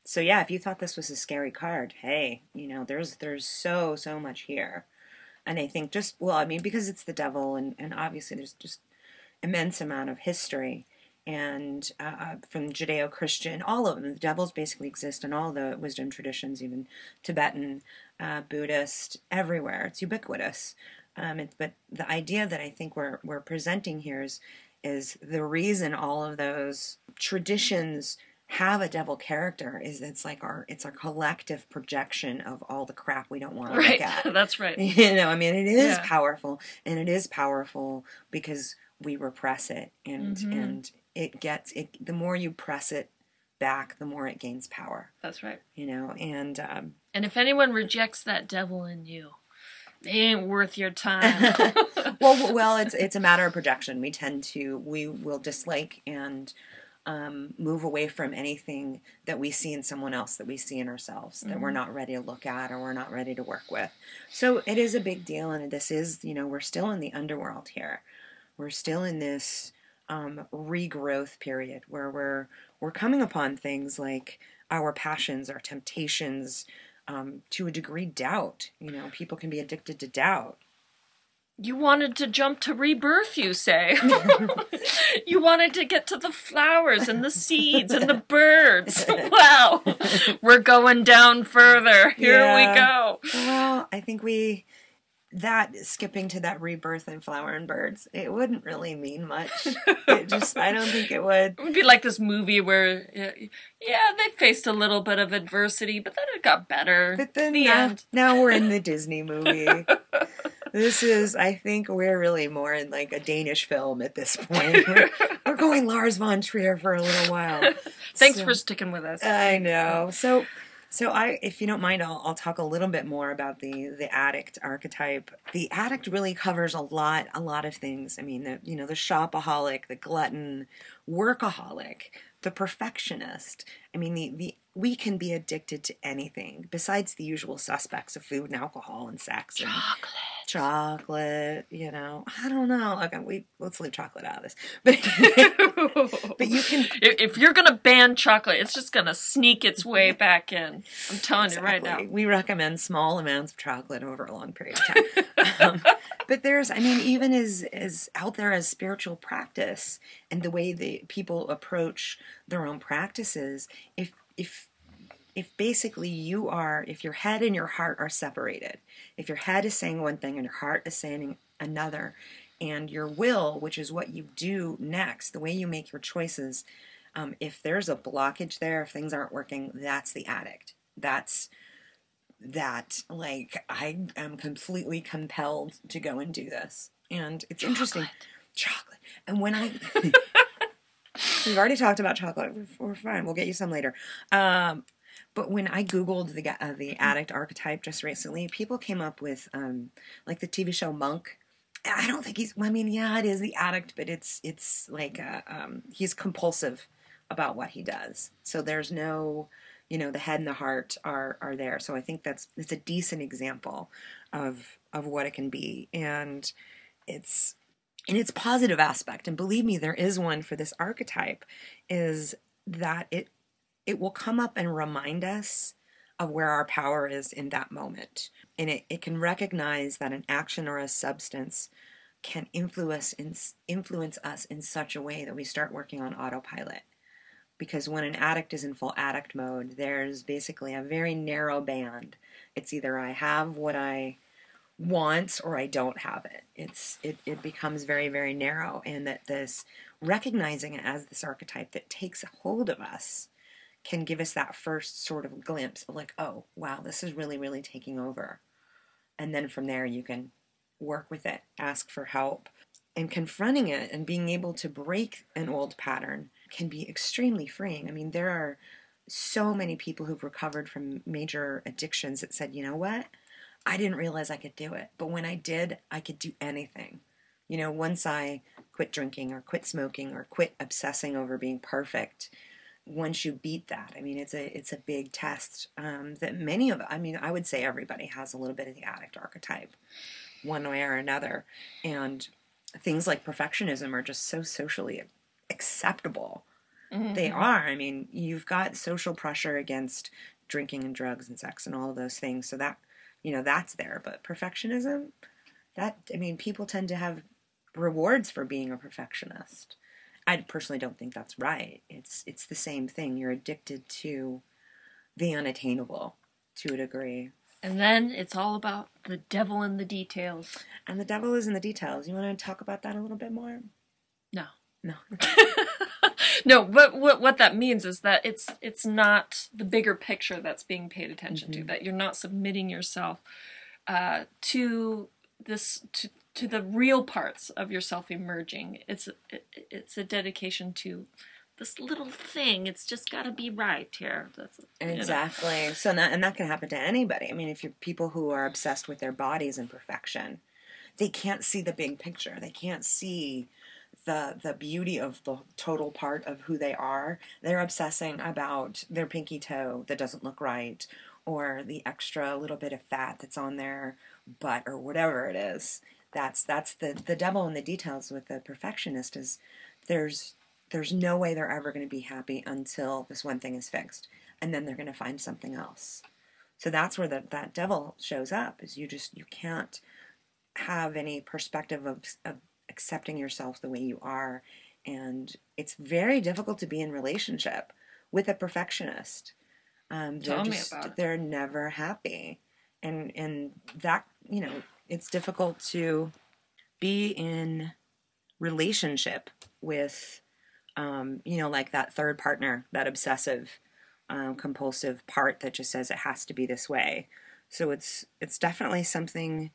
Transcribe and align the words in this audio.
so 0.06 0.20
yeah 0.20 0.42
if 0.42 0.52
you 0.52 0.60
thought 0.60 0.80
this 0.80 0.98
was 0.98 1.10
a 1.10 1.16
scary 1.16 1.52
card 1.52 1.94
hey 2.02 2.42
you 2.54 2.68
know 2.68 2.84
there's 2.84 3.16
there's 3.18 3.46
so 3.46 3.96
so 3.96 4.20
much 4.20 4.42
here 4.42 4.86
and 5.46 5.58
i 5.60 5.68
think 5.68 5.92
just 5.92 6.16
well 6.20 6.36
i 6.36 6.46
mean 6.46 6.62
because 6.62 6.90
it's 6.90 7.04
the 7.06 7.14
devil 7.14 7.56
and 7.56 7.74
and 7.80 7.94
obviously 7.94 8.36
there's 8.36 8.54
just 8.54 8.80
immense 9.42 9.82
amount 9.82 10.10
of 10.10 10.20
history 10.20 10.86
and 11.26 11.92
uh, 12.00 12.36
from 12.50 12.72
judeo-christian 12.72 13.62
all 13.62 13.88
of 13.88 13.96
them 14.02 14.14
the 14.14 14.20
devils 14.20 14.52
basically 14.52 14.88
exist 14.88 15.24
in 15.24 15.32
all 15.34 15.52
the 15.54 15.78
wisdom 15.80 16.10
traditions 16.10 16.62
even 16.62 16.88
tibetan 17.24 17.82
uh, 18.20 18.42
buddhist 18.50 19.18
everywhere 19.32 19.86
it's 19.86 20.02
ubiquitous 20.02 20.76
um, 21.16 21.40
it, 21.40 21.54
but 21.58 21.74
the 21.92 22.10
idea 22.12 22.46
that 22.46 22.60
i 22.62 22.70
think 22.70 22.96
we're, 22.96 23.20
we're 23.24 23.40
presenting 23.42 24.02
here 24.02 24.22
is 24.22 24.40
is 24.84 25.18
the 25.22 25.44
reason 25.44 25.94
all 25.94 26.26
of 26.26 26.36
those 26.38 26.98
traditions 27.16 28.18
have 28.48 28.82
a 28.82 28.90
devil 28.90 29.16
character 29.16 29.82
is 29.84 30.02
it's 30.02 30.26
like 30.26 30.44
our 30.44 30.66
it's 30.68 30.86
our 30.86 30.92
collective 30.92 31.68
projection 31.70 32.42
of 32.42 32.62
all 32.70 32.86
the 32.86 32.94
crap 32.94 33.28
we 33.30 33.40
don't 33.40 33.56
want 33.56 33.72
to 33.72 33.78
Right. 33.78 33.92
look 34.00 34.02
at 34.02 34.26
That's 34.34 34.60
right. 34.60 34.78
you 34.98 35.16
know 35.16 35.30
i 35.30 35.36
mean 35.36 35.56
it 35.56 35.68
is 35.68 35.98
Yeah. 35.98 36.04
powerful 36.06 36.60
and 36.86 37.00
it 37.00 37.08
is 37.08 37.28
powerful 37.28 38.06
because 38.30 38.76
we 39.02 39.16
repress 39.16 39.70
it 39.70 39.92
and 40.06 40.36
Mhm. 40.38 40.54
and 40.64 40.92
it 41.16 41.40
gets 41.40 41.72
it 41.74 42.04
the 42.04 42.14
more 42.14 42.36
you 42.36 42.52
press 42.52 42.92
it 42.92 43.10
back 43.60 43.98
the 44.00 44.06
more 44.06 44.28
it 44.28 44.40
gains 44.40 44.68
power. 44.68 45.12
That's 45.22 45.44
right. 45.44 45.62
you 45.76 45.86
know 45.86 46.12
and 46.20 46.60
um 46.60 46.96
And 47.14 47.26
if 47.26 47.38
anyone 47.38 47.72
rejects 47.72 48.24
that 48.24 48.48
devil 48.48 48.84
in 48.84 49.06
you, 49.06 49.32
they 50.02 50.12
ain't 50.12 50.48
worth 50.48 50.78
your 50.78 50.92
time. 50.92 51.54
well 52.22 52.54
well 52.54 52.78
it's 52.78 52.94
it's 52.94 53.16
a 53.16 53.20
matter 53.20 53.46
of 53.46 53.54
projection. 53.54 54.02
We 54.02 54.12
tend 54.12 54.44
to 54.46 54.78
we 54.80 55.08
will 55.08 55.40
dislike 55.40 56.02
and 56.06 56.54
um, 57.06 57.54
move 57.58 57.84
away 57.84 58.08
from 58.08 58.34
anything 58.34 59.02
that 59.26 59.38
we 59.38 59.52
see 59.52 59.74
in 59.74 59.84
someone 59.84 60.14
else 60.14 60.38
that 60.38 60.48
we 60.48 60.56
see 60.56 60.80
in 60.80 60.88
ourselves 60.88 61.42
that 61.42 61.60
we're 61.60 61.70
not 61.72 61.94
ready 61.94 62.14
to 62.14 62.22
look 62.22 62.46
at 62.46 62.72
or 62.72 62.80
we're 62.80 62.94
not 62.94 63.12
ready 63.12 63.36
to 63.36 63.44
work 63.44 63.64
with. 63.70 63.92
So 64.32 64.62
it 64.66 64.78
is 64.78 64.96
a 64.96 65.02
big 65.02 65.26
deal 65.26 65.52
and 65.52 65.70
this 65.70 65.92
is 65.92 66.24
you 66.24 66.34
know 66.34 66.48
we're 66.48 66.62
still 66.62 66.90
in 66.92 67.00
the 67.02 67.12
underworld 67.14 67.70
here. 67.70 68.02
We're 68.58 68.70
still 68.70 69.04
in 69.04 69.20
this 69.20 69.74
um, 70.14 70.46
regrowth 70.54 71.40
period 71.40 71.82
where 71.88 72.10
we're 72.12 72.48
we're 72.80 72.92
coming 72.92 73.22
upon 73.22 73.58
things 73.58 73.98
like 73.98 74.40
our 74.70 74.94
passions 74.94 75.50
our 75.50 75.60
temptations 75.60 76.66
um, 77.08 77.42
to 77.50 77.66
a 77.68 77.72
degree 77.72 78.06
doubt 78.06 78.70
you 78.80 78.92
know 78.92 79.10
people 79.12 79.38
can 79.38 79.50
be 79.50 79.60
addicted 79.60 80.00
to 80.00 80.08
doubt 80.08 80.58
You 81.58 81.76
wanted 81.76 82.16
to 82.16 82.28
jump 82.28 82.60
to 82.62 82.74
rebirth, 82.74 83.38
you 83.38 83.54
say. 83.54 83.96
you 85.28 85.40
wanted 85.40 85.74
to 85.76 85.86
get 85.86 86.08
to 86.08 86.18
the 86.18 86.32
flowers 86.32 87.08
and 87.08 87.24
the 87.24 87.30
seeds 87.30 87.94
and 87.94 88.10
the 88.10 88.24
birds. 88.28 89.06
wow. 89.10 89.84
We're 90.42 90.60
going 90.60 91.04
down 91.04 91.44
further. 91.44 92.10
Here 92.12 92.56
we 92.56 92.66
go. 92.76 93.20
Well, 93.36 93.88
I 93.92 94.02
think 94.02 94.24
we 94.24 94.66
that 95.34 95.76
skipping 95.78 96.28
to 96.30 96.40
that 96.42 96.62
rebirth 96.62 97.08
in 97.08 97.20
flower 97.22 97.54
and 97.54 97.68
birds, 97.68 98.08
it 98.14 98.32
wouldn't 98.32 98.64
really 98.66 98.96
mean 98.96 99.26
much. 99.28 99.50
it 100.08 100.30
just 100.30 100.58
I 100.58 100.72
don't 100.72 100.88
think 100.88 101.12
it 101.12 101.24
would. 101.24 101.56
It 101.58 101.64
would 101.64 101.74
be 101.74 101.84
like 101.84 102.02
this 102.02 102.20
movie 102.20 102.62
where, 102.62 103.10
yeah, 103.16 103.32
they 104.18 104.30
faced 104.38 104.68
a 104.68 104.74
little 104.74 105.02
bit 105.02 105.20
of 105.20 105.34
adversity, 105.34 106.00
but 106.00 106.16
then 106.16 106.26
it 106.36 106.44
got 106.44 106.68
better. 106.70 107.16
But 107.18 107.34
then 107.34 107.54
the 107.54 107.66
now, 107.66 107.84
end. 107.86 108.06
now 108.14 108.40
we're 108.42 108.52
in 108.52 108.70
the 108.70 108.80
Disney 108.94 109.24
movie. 109.24 109.68
this 110.72 111.04
is 111.04 111.36
I 111.36 111.56
think 111.56 111.90
we're 111.90 112.18
really 112.20 112.48
more 112.48 112.74
in 112.74 112.90
like 112.90 113.12
a 113.14 113.20
Danish 113.20 113.66
film 113.66 114.02
at 114.02 114.16
this 114.16 114.36
point. 114.36 114.88
We're, 114.88 115.10
we're 115.46 115.56
going 115.56 115.86
Lars 115.86 116.18
von 116.18 116.42
Trier 116.42 116.78
for 116.78 116.94
a 116.94 117.02
little 117.02 117.32
while. 117.32 117.74
Thanks 118.16 118.40
So- 118.40 118.46
for 118.46 118.54
sticking 118.54 118.92
with 118.92 119.04
us. 119.06 119.24
I 119.24 119.58
know. 119.60 120.10
So, 120.12 120.46
so 120.94 121.10
I, 121.10 121.40
if 121.42 121.60
you 121.60 121.66
don't 121.66 121.82
mind, 121.82 122.04
I'll, 122.04 122.22
I'll 122.24 122.36
talk 122.36 122.60
a 122.60 122.64
little 122.64 122.88
bit 122.88 123.08
more 123.08 123.32
about 123.32 123.62
the 123.62 123.90
the 123.98 124.14
addict 124.14 124.60
archetype. 124.62 125.32
The 125.52 125.68
addict 125.72 126.06
really 126.06 126.36
covers 126.36 126.76
a 126.76 126.82
lot, 126.82 127.26
a 127.34 127.42
lot 127.42 127.66
of 127.66 127.74
things. 127.74 128.20
I 128.20 128.22
mean, 128.22 128.44
the 128.44 128.60
you 128.64 128.76
know 128.76 128.86
the 128.86 128.94
shopaholic, 128.94 129.88
the 129.88 129.96
glutton, 129.96 130.68
workaholic, 131.10 132.12
the 132.44 132.52
perfectionist. 132.52 133.66
I 133.96 133.98
mean, 133.98 134.14
the 134.14 134.34
the 134.36 134.56
we 134.76 134.96
can 134.96 135.18
be 135.18 135.34
addicted 135.34 135.84
to 135.86 135.96
anything 136.04 136.68
besides 136.70 137.16
the 137.16 137.24
usual 137.24 137.58
suspects 137.58 138.16
of 138.16 138.24
food 138.24 138.52
and 138.52 138.56
alcohol 138.56 139.08
and 139.08 139.20
sex 139.20 139.60
and 139.60 139.72
Chocolate. 140.48 141.66
You 141.70 141.92
know, 141.92 142.26
I 142.42 142.50
don't 142.50 142.68
know. 142.68 143.02
Okay, 143.04 143.20
we 143.20 143.46
let's 143.60 143.80
leave 143.80 143.92
chocolate 143.92 144.26
out 144.26 144.38
of 144.38 144.44
this, 144.44 144.56
but 144.84 146.38
but 146.38 146.48
you 146.48 146.62
can 146.62 146.86
If, 147.02 147.20
if 147.20 147.38
you're 147.38 147.54
gonna 147.54 147.76
ban 147.76 148.16
chocolate, 148.16 148.58
it's 148.60 148.74
just 148.74 148.92
gonna 148.92 149.14
sneak 149.14 149.66
its 149.66 149.86
way 149.86 150.12
back 150.12 150.52
in. 150.52 150.84
I'm 151.12 151.18
telling 151.20 151.52
you 151.52 151.60
right 151.60 151.82
now. 151.82 152.04
We 152.04 152.26
recommend 152.26 152.80
small 152.80 153.20
amounts 153.20 153.52
of 153.52 153.58
chocolate 153.58 154.04
over 154.04 154.26
a 154.26 154.34
long 154.34 154.54
period 154.54 154.80
of 154.80 154.86
time. 154.86 155.26
um, 155.60 155.82
but 156.28 156.44
there's, 156.44 156.72
I 156.72 156.80
mean, 156.80 157.00
even 157.02 157.34
as 157.34 157.66
as 157.74 158.10
out 158.16 158.36
there 158.36 158.54
as 158.54 158.68
spiritual 158.68 159.16
practice 159.16 160.00
and 160.30 160.44
the 160.44 160.52
way 160.52 160.74
the 160.74 161.04
people 161.08 161.50
approach 161.50 162.20
their 162.48 162.66
own 162.66 162.80
practices, 162.80 163.68
if 163.98 164.14
if 164.38 164.68
if 165.36 165.56
basically 165.58 166.10
you 166.10 166.48
are, 166.50 166.86
if 166.88 167.04
your 167.04 167.14
head 167.14 167.42
and 167.42 167.56
your 167.56 167.68
heart 167.68 167.98
are 168.00 168.10
separated, 168.10 168.78
if 169.18 169.28
your 169.28 169.38
head 169.38 169.66
is 169.66 169.74
saying 169.74 170.02
one 170.02 170.18
thing 170.18 170.36
and 170.36 170.46
your 170.46 170.54
heart 170.54 170.84
is 170.86 170.96
saying 170.96 171.38
another, 171.60 172.16
and 172.62 172.90
your 172.90 173.08
will, 173.08 173.60
which 173.60 173.78
is 173.78 173.92
what 173.92 174.14
you 174.14 174.30
do 174.36 174.78
next, 174.80 175.32
the 175.32 175.40
way 175.40 175.52
you 175.52 175.68
make 175.68 175.92
your 175.92 176.00
choices, 176.00 176.64
um, 177.16 177.36
if 177.40 177.62
there's 177.62 177.90
a 177.90 177.96
blockage 177.96 178.60
there, 178.60 178.84
if 178.84 178.92
things 178.92 179.14
aren't 179.14 179.34
working, 179.34 179.72
that's 179.74 180.14
the 180.14 180.26
addict. 180.26 180.74
That's 180.96 181.50
that 182.40 183.02
like 183.10 183.64
I 183.70 184.00
am 184.16 184.38
completely 184.38 185.02
compelled 185.02 185.74
to 185.90 186.00
go 186.00 186.20
and 186.20 186.34
do 186.34 186.50
this. 186.50 186.90
And 187.10 187.44
it's 187.50 187.64
interesting. 187.64 188.08
Chocolate. 188.56 189.00
And 189.28 189.40
when 189.40 189.56
I 189.56 189.74
We've 191.46 191.58
already 191.58 191.76
talked 191.76 192.00
about 192.00 192.16
chocolate. 192.16 192.54
We're, 192.56 192.88
we're 192.88 192.96
fine. 192.96 193.26
We'll 193.26 193.36
get 193.36 193.48
you 193.48 193.54
some 193.54 193.70
later. 193.70 193.94
Um, 194.32 194.84
but 195.34 195.50
when 195.50 195.68
I 195.68 195.84
googled 195.84 196.34
the 196.34 196.50
uh, 196.64 196.74
the 196.78 196.96
addict 196.98 197.32
archetype 197.32 197.84
just 197.84 198.04
recently, 198.04 198.48
people 198.48 198.78
came 198.78 199.02
up 199.02 199.22
with 199.22 199.50
um, 199.54 199.90
like 200.28 200.40
the 200.40 200.48
TV 200.48 200.74
show 200.74 200.94
Monk. 200.94 201.38
I 201.86 202.08
don't 202.08 202.24
think 202.24 202.38
he's. 202.38 202.54
I 202.60 202.70
mean, 202.70 202.88
yeah, 202.88 203.18
it 203.20 203.26
is 203.26 203.40
the 203.40 203.56
addict, 203.56 203.94
but 203.96 204.10
it's 204.10 204.40
it's 204.44 204.90
like 204.90 205.20
uh 205.20 205.42
um, 205.48 205.84
he's 205.92 206.14
compulsive 206.14 206.88
about 207.30 207.56
what 207.56 207.70
he 207.70 207.84
does. 207.84 208.32
So 208.44 208.62
there's 208.62 208.92
no, 208.92 209.50
you 209.90 209.98
know, 209.98 210.12
the 210.12 210.20
head 210.20 210.40
and 210.40 210.48
the 210.48 210.54
heart 210.54 210.98
are 211.04 211.38
are 211.42 211.56
there. 211.56 211.80
So 211.80 211.96
I 211.96 212.02
think 212.02 212.24
that's 212.24 212.48
it's 212.56 212.72
a 212.72 212.78
decent 212.78 213.22
example 213.22 213.90
of 214.32 214.78
of 214.94 215.06
what 215.06 215.26
it 215.26 215.34
can 215.34 215.50
be. 215.50 215.90
And 215.94 216.52
it's 217.08 217.56
and 218.08 218.18
its 218.18 218.32
positive 218.32 218.80
aspect, 218.80 219.28
and 219.28 219.38
believe 219.38 219.66
me, 219.66 219.78
there 219.78 219.94
is 219.94 220.20
one 220.20 220.42
for 220.42 220.56
this 220.56 220.74
archetype, 220.80 221.46
is 221.90 222.36
that 222.68 223.08
it 223.12 223.30
it 223.86 224.00
will 224.00 224.12
come 224.12 224.40
up 224.40 224.54
and 224.58 224.76
remind 224.76 225.24
us 225.24 225.76
of 226.20 226.30
where 226.30 226.50
our 226.50 226.66
power 226.66 227.08
is 227.08 227.34
in 227.34 227.50
that 227.50 227.72
moment. 227.72 228.30
And 228.58 228.70
it, 228.70 228.86
it 228.90 229.02
can 229.02 229.20
recognize 229.20 229.98
that 229.98 230.14
an 230.14 230.26
action 230.30 230.68
or 230.68 230.78
a 230.78 230.88
substance 230.88 231.70
can 232.22 232.48
influence 232.54 233.14
influence 233.68 234.18
us 234.24 234.46
in 234.46 234.62
such 234.62 234.96
a 234.96 235.02
way 235.02 235.26
that 235.26 235.36
we 235.36 235.44
start 235.44 235.74
working 235.74 236.02
on 236.02 236.16
autopilot. 236.16 236.84
Because 237.58 237.90
when 237.90 238.04
an 238.04 238.16
addict 238.16 238.54
is 238.54 238.64
in 238.64 238.74
full 238.74 238.94
addict 238.98 239.36
mode, 239.36 239.76
there's 239.78 240.24
basically 240.24 240.74
a 240.74 240.82
very 240.82 241.14
narrow 241.14 241.62
band. 241.62 242.16
It's 242.56 242.74
either 242.74 242.98
I 242.98 243.12
have 243.12 243.58
what 243.58 243.76
I 243.76 244.18
want 244.80 245.40
or 245.44 245.58
I 245.58 245.68
don't 245.68 246.00
have 246.00 246.26
it. 246.26 246.44
It's 246.56 246.98
it, 247.04 247.18
it 247.26 247.42
becomes 247.42 247.84
very, 247.84 248.08
very 248.08 248.34
narrow 248.34 248.82
and 248.86 249.06
that 249.08 249.28
this 249.28 249.66
recognizing 250.02 250.74
it 250.74 250.82
as 250.84 251.06
this 251.06 251.24
archetype 251.24 251.72
that 251.72 251.90
takes 251.90 252.24
hold 252.42 252.70
of 252.70 252.80
us 252.80 253.30
can 253.84 254.06
give 254.06 254.20
us 254.20 254.34
that 254.34 254.56
first 254.56 255.06
sort 255.06 255.26
of 255.26 255.44
glimpse 255.44 255.84
of 255.88 255.96
like, 255.96 256.14
oh 256.18 256.46
wow, 256.56 256.80
this 256.84 257.04
is 257.04 257.14
really, 257.14 257.38
really 257.38 257.62
taking 257.62 258.00
over. 258.00 258.40
And 259.20 259.34
then 259.34 259.48
from 259.48 259.66
there 259.66 259.86
you 259.86 260.04
can 260.04 260.32
work 260.80 261.08
with 261.10 261.26
it, 261.26 261.42
ask 261.60 261.90
for 261.90 262.06
help. 262.06 262.50
And 262.96 263.10
confronting 263.10 263.70
it 263.70 263.92
and 263.92 264.06
being 264.06 264.30
able 264.30 264.54
to 264.54 264.70
break 264.70 265.26
an 265.36 265.50
old 265.50 265.76
pattern 265.78 266.30
can 266.52 266.68
be 266.70 266.88
extremely 266.88 267.48
freeing. 267.48 267.88
I 267.88 267.92
mean, 267.92 268.12
there 268.12 268.30
are 268.30 268.58
so 269.10 269.54
many 269.54 269.76
people 269.76 270.06
who've 270.06 270.24
recovered 270.24 270.70
from 270.70 271.02
major 271.06 271.64
addictions 271.66 272.22
that 272.22 272.34
said, 272.34 272.54
you 272.54 272.64
know 272.64 272.76
what? 272.76 273.08
I 273.66 273.78
didn't 273.78 273.98
realize 273.98 274.30
I 274.30 274.38
could 274.38 274.56
do 274.56 274.74
it. 274.74 274.90
But 274.98 275.10
when 275.10 275.26
I 275.26 275.36
did, 275.36 275.78
I 275.90 276.00
could 276.02 276.20
do 276.20 276.34
anything. 276.40 277.00
You 277.48 277.58
know, 277.58 277.72
once 277.72 278.06
I 278.06 278.42
quit 278.74 278.92
drinking 278.92 279.34
or 279.34 279.42
quit 279.42 279.66
smoking 279.66 280.14
or 280.14 280.28
quit 280.30 280.54
obsessing 280.60 281.16
over 281.16 281.38
being 281.38 281.60
perfect, 281.60 282.30
once 282.86 283.24
you 283.24 283.34
beat 283.34 283.68
that, 283.68 283.94
I 283.98 284.02
mean, 284.02 284.18
it's 284.18 284.34
a 284.34 284.56
it's 284.58 284.74
a 284.74 284.78
big 284.78 285.12
test 285.12 285.68
um, 285.78 286.16
that 286.16 286.38
many 286.38 286.70
of 286.70 286.82
I 286.90 286.98
mean, 286.98 287.18
I 287.22 287.32
would 287.32 287.48
say 287.48 287.64
everybody 287.64 288.08
has 288.08 288.34
a 288.34 288.38
little 288.38 288.56
bit 288.56 288.68
of 288.68 288.76
the 288.76 288.84
addict 288.84 289.18
archetype, 289.18 289.74
one 290.44 290.68
way 290.68 290.82
or 290.82 290.96
another, 290.96 291.46
and 291.84 292.28
things 292.80 293.08
like 293.08 293.26
perfectionism 293.26 293.94
are 293.94 294.02
just 294.02 294.28
so 294.28 294.42
socially 294.42 295.04
acceptable. 295.50 296.44
Mm-hmm. 296.92 297.14
They 297.14 297.32
are. 297.32 297.68
I 297.68 297.76
mean, 297.76 298.08
you've 298.12 298.46
got 298.46 298.76
social 298.76 299.14
pressure 299.14 299.58
against 299.58 300.12
drinking 300.48 300.84
and 300.84 300.94
drugs 300.94 301.30
and 301.30 301.40
sex 301.40 301.66
and 301.66 301.76
all 301.76 301.90
of 301.90 301.96
those 301.96 302.20
things, 302.20 302.50
so 302.50 302.58
that 302.58 302.78
you 303.24 303.32
know 303.32 303.42
that's 303.42 303.76
there. 303.76 304.02
But 304.04 304.24
perfectionism, 304.24 305.12
that 305.76 305.98
I 306.14 306.18
mean, 306.18 306.36
people 306.38 306.66
tend 306.66 306.90
to 306.90 306.96
have 306.96 307.24
rewards 307.76 308.30
for 308.30 308.44
being 308.44 308.72
a 308.72 308.78
perfectionist. 308.78 309.78
I 310.26 310.38
personally 310.38 310.80
don't 310.80 310.98
think 310.98 311.14
that's 311.14 311.38
right. 311.38 311.82
It's 311.90 312.24
it's 312.26 312.46
the 312.46 312.56
same 312.56 312.88
thing. 312.88 313.18
You're 313.18 313.32
addicted 313.32 313.88
to 313.90 314.42
the 315.16 315.34
unattainable 315.34 316.16
to 316.58 316.74
a 316.74 316.78
degree. 316.78 317.32
And 317.62 317.80
then 317.80 318.12
it's 318.12 318.36
all 318.36 318.56
about 318.56 318.90
the 319.08 319.18
devil 319.18 319.64
in 319.64 319.78
the 319.78 319.86
details. 319.86 320.58
And 320.86 321.00
the 321.00 321.06
devil 321.06 321.34
is 321.34 321.48
in 321.48 321.54
the 321.54 321.60
details. 321.60 322.08
You 322.08 322.14
want 322.14 322.38
to 322.38 322.46
talk 322.46 322.60
about 322.60 322.82
that 322.84 322.96
a 322.96 323.00
little 323.00 323.16
bit 323.16 323.32
more? 323.32 323.62
No. 324.34 324.46
No. 324.84 324.96
no, 326.46 326.66
but 326.66 326.96
what 326.96 327.22
what 327.22 327.38
that 327.38 327.56
means 327.56 327.86
is 327.86 328.02
that 328.02 328.26
it's 328.26 328.48
it's 328.62 328.86
not 328.86 329.48
the 329.54 329.64
bigger 329.64 329.96
picture 329.96 330.42
that's 330.42 330.64
being 330.64 330.90
paid 330.90 331.12
attention 331.12 331.52
mm-hmm. 331.52 331.62
to. 331.62 331.68
That 331.68 331.84
you're 331.84 331.94
not 331.94 332.18
submitting 332.18 332.70
yourself 332.70 333.20
uh, 333.88 334.26
to 334.42 335.10
this 335.44 335.86
to 335.94 336.10
to 336.36 336.48
the 336.48 336.62
real 336.62 337.04
parts 337.04 337.50
of 337.52 337.72
yourself 337.72 338.10
emerging. 338.10 338.80
It's 338.88 339.08
it, 339.30 339.46
it's 339.70 339.98
a 339.98 340.04
dedication 340.04 340.74
to 340.74 341.06
this 341.58 341.80
little 341.80 342.10
thing. 342.10 342.68
It's 342.68 342.86
just 342.86 343.12
got 343.12 343.24
to 343.24 343.32
be 343.32 343.50
right 343.50 343.94
here. 343.98 344.30
That's, 344.36 344.60
exactly. 344.80 345.68
Know. 345.68 345.74
So 345.74 345.92
and 345.92 346.24
that 346.24 346.36
can 346.36 346.48
happen 346.48 346.70
to 346.70 346.80
anybody. 346.80 347.30
I 347.30 347.34
mean, 347.34 347.50
if 347.50 347.64
you're 347.64 347.74
people 347.80 348.10
who 348.10 348.32
are 348.32 348.46
obsessed 348.46 348.88
with 348.88 349.00
their 349.00 349.12
bodies 349.12 349.58
and 349.58 349.70
perfection, 349.70 350.40
they 350.98 351.10
can't 351.10 351.44
see 351.44 351.62
the 351.62 351.74
big 351.74 352.00
picture. 352.00 352.38
They 352.42 352.50
can't 352.50 352.84
see 352.84 353.48
the 354.06 354.40
the 354.42 354.54
beauty 354.54 355.00
of 355.00 355.24
the 355.24 355.38
total 355.56 355.92
part 355.92 356.26
of 356.26 356.42
who 356.42 356.58
they 356.58 356.74
are. 356.74 357.20
They're 357.42 357.62
obsessing 357.62 358.20
about 358.20 358.84
their 358.90 359.06
pinky 359.06 359.40
toe 359.40 359.86
that 359.88 360.00
doesn't 360.00 360.24
look 360.24 360.42
right, 360.42 360.86
or 361.26 361.62
the 361.64 361.84
extra 361.86 362.36
little 362.36 362.58
bit 362.58 362.74
of 362.74 362.82
fat 362.82 363.20
that's 363.20 363.38
on 363.38 363.58
their 363.58 363.96
butt, 364.40 364.64
or 364.66 364.78
whatever 364.78 365.28
it 365.28 365.36
is 365.36 365.82
that's 366.14 366.44
that's 366.44 366.74
the 366.76 366.94
the 367.06 367.16
devil 367.16 367.48
in 367.48 367.54
the 367.54 367.62
details 367.62 368.12
with 368.12 368.28
the 368.28 368.40
perfectionist 368.40 369.16
is 369.16 369.40
there's 369.88 370.36
there's 370.72 370.94
no 370.94 371.18
way 371.18 371.34
they're 371.34 371.52
ever 371.52 371.72
going 371.72 371.86
to 371.86 371.96
be 371.96 372.02
happy 372.02 372.44
until 372.46 373.06
this 373.10 373.24
one 373.24 373.40
thing 373.40 373.56
is 373.56 373.70
fixed 373.70 374.08
and 374.42 374.54
then 374.54 374.66
they're 374.66 374.76
going 374.76 374.88
to 374.88 374.94
find 374.94 375.22
something 375.22 375.54
else. 375.54 376.02
So 376.58 376.70
that's 376.70 376.98
where 376.98 377.08
the, 377.08 377.24
that 377.30 377.54
devil 377.54 377.96
shows 378.00 378.32
up 378.32 378.64
is 378.64 378.78
you 378.78 378.88
just 378.88 379.16
you 379.18 379.26
can't 379.30 379.80
have 380.56 380.96
any 380.96 381.22
perspective 381.22 381.86
of, 381.86 382.04
of 382.26 382.38
accepting 382.70 383.18
yourself 383.18 383.60
the 383.62 383.70
way 383.70 383.80
you 383.80 384.00
are 384.02 384.44
and 384.86 385.36
it's 385.58 385.76
very 385.76 386.20
difficult 386.20 386.58
to 386.60 386.68
be 386.68 386.82
in 386.82 386.92
relationship 386.92 387.72
with 388.12 388.28
a 388.28 388.34
perfectionist. 388.34 389.34
Um, 389.90 390.20
Tell 390.22 390.44
just, 390.44 390.72
me 390.72 390.78
about 390.78 390.92
it. 390.92 390.96
they're 390.98 391.18
never 391.18 391.70
happy. 391.70 392.40
And 392.82 393.12
and 393.16 393.52
that 393.82 394.06
you 394.24 394.42
know 394.42 394.62
it's 394.94 395.10
difficult 395.10 395.60
to 395.60 396.12
be 396.80 397.08
in 397.08 397.72
relationship 398.40 399.30
with 399.62 400.22
um, 400.76 401.22
you 401.24 401.38
know 401.38 401.50
like 401.50 401.72
that 401.72 401.94
third 401.94 402.18
partner 402.18 402.66
that 402.72 402.88
obsessive 402.88 403.60
um, 404.10 404.36
compulsive 404.36 405.06
part 405.08 405.40
that 405.40 405.54
just 405.54 405.72
says 405.72 405.90
it 405.90 406.00
has 406.00 406.26
to 406.26 406.34
be 406.34 406.46
this 406.46 406.70
way. 406.70 407.08
So 407.50 407.72
it's 407.72 408.06
it's 408.20 408.38
definitely 408.38 408.84
something 408.84 409.52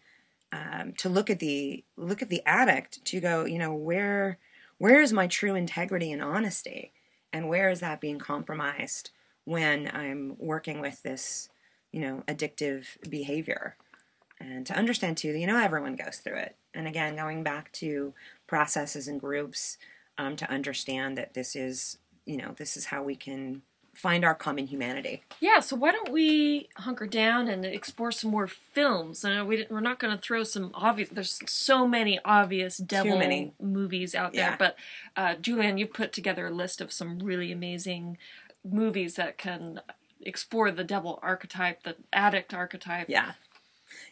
um, 0.52 0.94
to 0.98 1.08
look 1.08 1.30
at 1.30 1.38
the 1.38 1.84
look 1.96 2.22
at 2.22 2.28
the 2.28 2.42
addict 2.46 3.04
to 3.06 3.20
go 3.20 3.44
you 3.44 3.58
know 3.58 3.74
where 3.74 4.38
where 4.78 5.00
is 5.00 5.12
my 5.12 5.26
true 5.26 5.54
integrity 5.54 6.12
and 6.12 6.22
honesty? 6.22 6.92
And 7.32 7.48
where 7.48 7.68
is 7.68 7.80
that 7.80 8.00
being 8.00 8.18
compromised 8.18 9.10
when 9.48 9.90
i'm 9.94 10.36
working 10.38 10.78
with 10.78 11.02
this 11.02 11.48
you 11.90 12.00
know 12.00 12.22
addictive 12.28 12.84
behavior 13.08 13.76
and 14.40 14.66
to 14.66 14.74
understand 14.74 15.16
too 15.16 15.32
that 15.32 15.38
you 15.38 15.46
know 15.46 15.58
everyone 15.58 15.96
goes 15.96 16.18
through 16.18 16.36
it. 16.36 16.56
And 16.74 16.86
again 16.86 17.16
going 17.16 17.42
back 17.42 17.72
to 17.72 18.14
processes 18.46 19.08
and 19.08 19.20
groups 19.20 19.78
um, 20.16 20.36
to 20.36 20.50
understand 20.50 21.16
that 21.18 21.34
this 21.34 21.56
is 21.56 21.98
you 22.24 22.36
know 22.36 22.54
this 22.56 22.76
is 22.76 22.86
how 22.86 23.02
we 23.02 23.16
can 23.16 23.62
find 23.94 24.24
our 24.24 24.34
common 24.34 24.66
humanity. 24.68 25.22
Yeah 25.40 25.60
so 25.60 25.76
why 25.76 25.92
don't 25.92 26.12
we 26.12 26.68
hunker 26.76 27.06
down 27.06 27.48
and 27.48 27.64
explore 27.64 28.12
some 28.12 28.30
more 28.30 28.46
films? 28.46 29.24
Know 29.24 29.44
we, 29.44 29.66
we're 29.68 29.80
not 29.80 29.98
going 29.98 30.16
to 30.16 30.22
throw 30.22 30.44
some 30.44 30.70
obvious 30.74 31.08
there's 31.10 31.40
so 31.46 31.86
many 31.86 32.20
obvious 32.24 32.78
devil 32.78 33.18
many. 33.18 33.54
movies 33.60 34.14
out 34.14 34.34
there 34.34 34.50
yeah. 34.50 34.56
but 34.56 34.76
uh, 35.16 35.34
Julienne 35.34 35.78
you've 35.78 35.92
put 35.92 36.12
together 36.12 36.46
a 36.46 36.52
list 36.52 36.80
of 36.80 36.92
some 36.92 37.18
really 37.18 37.50
amazing 37.50 38.18
movies 38.64 39.16
that 39.16 39.38
can 39.38 39.80
explore 40.20 40.70
the 40.70 40.84
devil 40.84 41.18
archetype 41.22 41.82
the 41.82 41.96
addict 42.12 42.54
archetype. 42.54 43.08
Yeah 43.08 43.32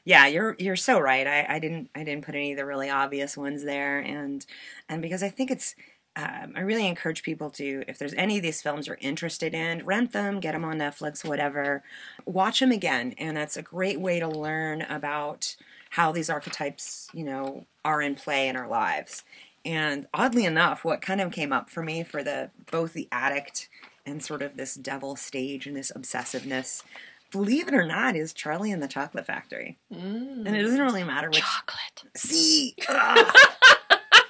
yeah, 0.04 0.26
you're 0.26 0.56
you're 0.58 0.76
so 0.76 0.98
right. 0.98 1.26
I, 1.26 1.46
I 1.48 1.58
didn't 1.58 1.90
I 1.94 2.04
didn't 2.04 2.24
put 2.24 2.34
any 2.34 2.52
of 2.52 2.58
the 2.58 2.66
really 2.66 2.90
obvious 2.90 3.36
ones 3.36 3.64
there, 3.64 3.98
and 3.98 4.44
and 4.88 5.02
because 5.02 5.22
I 5.22 5.28
think 5.28 5.50
it's 5.50 5.74
um, 6.16 6.54
I 6.56 6.60
really 6.60 6.86
encourage 6.86 7.22
people 7.22 7.50
to, 7.50 7.84
if 7.86 7.98
there's 7.98 8.14
any 8.14 8.38
of 8.38 8.42
these 8.42 8.62
films 8.62 8.86
you're 8.86 8.96
interested 9.02 9.52
in, 9.52 9.84
rent 9.84 10.12
them, 10.12 10.40
get 10.40 10.52
them 10.52 10.64
on 10.64 10.78
Netflix, 10.78 11.22
whatever. 11.22 11.82
Watch 12.24 12.60
them 12.60 12.72
again, 12.72 13.14
and 13.18 13.36
that's 13.36 13.58
a 13.58 13.62
great 13.62 14.00
way 14.00 14.18
to 14.18 14.26
learn 14.26 14.80
about 14.82 15.56
how 15.90 16.12
these 16.12 16.30
archetypes, 16.30 17.08
you 17.12 17.22
know, 17.22 17.66
are 17.84 18.00
in 18.00 18.14
play 18.14 18.48
in 18.48 18.56
our 18.56 18.66
lives. 18.66 19.24
And 19.66 20.06
oddly 20.14 20.46
enough, 20.46 20.84
what 20.84 21.02
kind 21.02 21.20
of 21.20 21.32
came 21.32 21.52
up 21.52 21.68
for 21.68 21.82
me 21.82 22.02
for 22.02 22.22
the 22.22 22.50
both 22.70 22.94
the 22.94 23.08
addict 23.12 23.68
and 24.06 24.22
sort 24.24 24.40
of 24.40 24.56
this 24.56 24.74
devil 24.74 25.16
stage 25.16 25.66
and 25.66 25.76
this 25.76 25.92
obsessiveness 25.94 26.82
believe 27.30 27.68
it 27.68 27.74
or 27.74 27.86
not, 27.86 28.16
is 28.16 28.32
Charlie 28.32 28.72
and 28.72 28.82
the 28.82 28.88
Chocolate 28.88 29.26
Factory. 29.26 29.78
Mm. 29.92 30.46
And 30.46 30.56
it 30.56 30.62
doesn't 30.62 30.80
really 30.80 31.04
matter 31.04 31.28
which 31.28 31.40
chocolate. 31.40 32.12
See, 32.16 32.74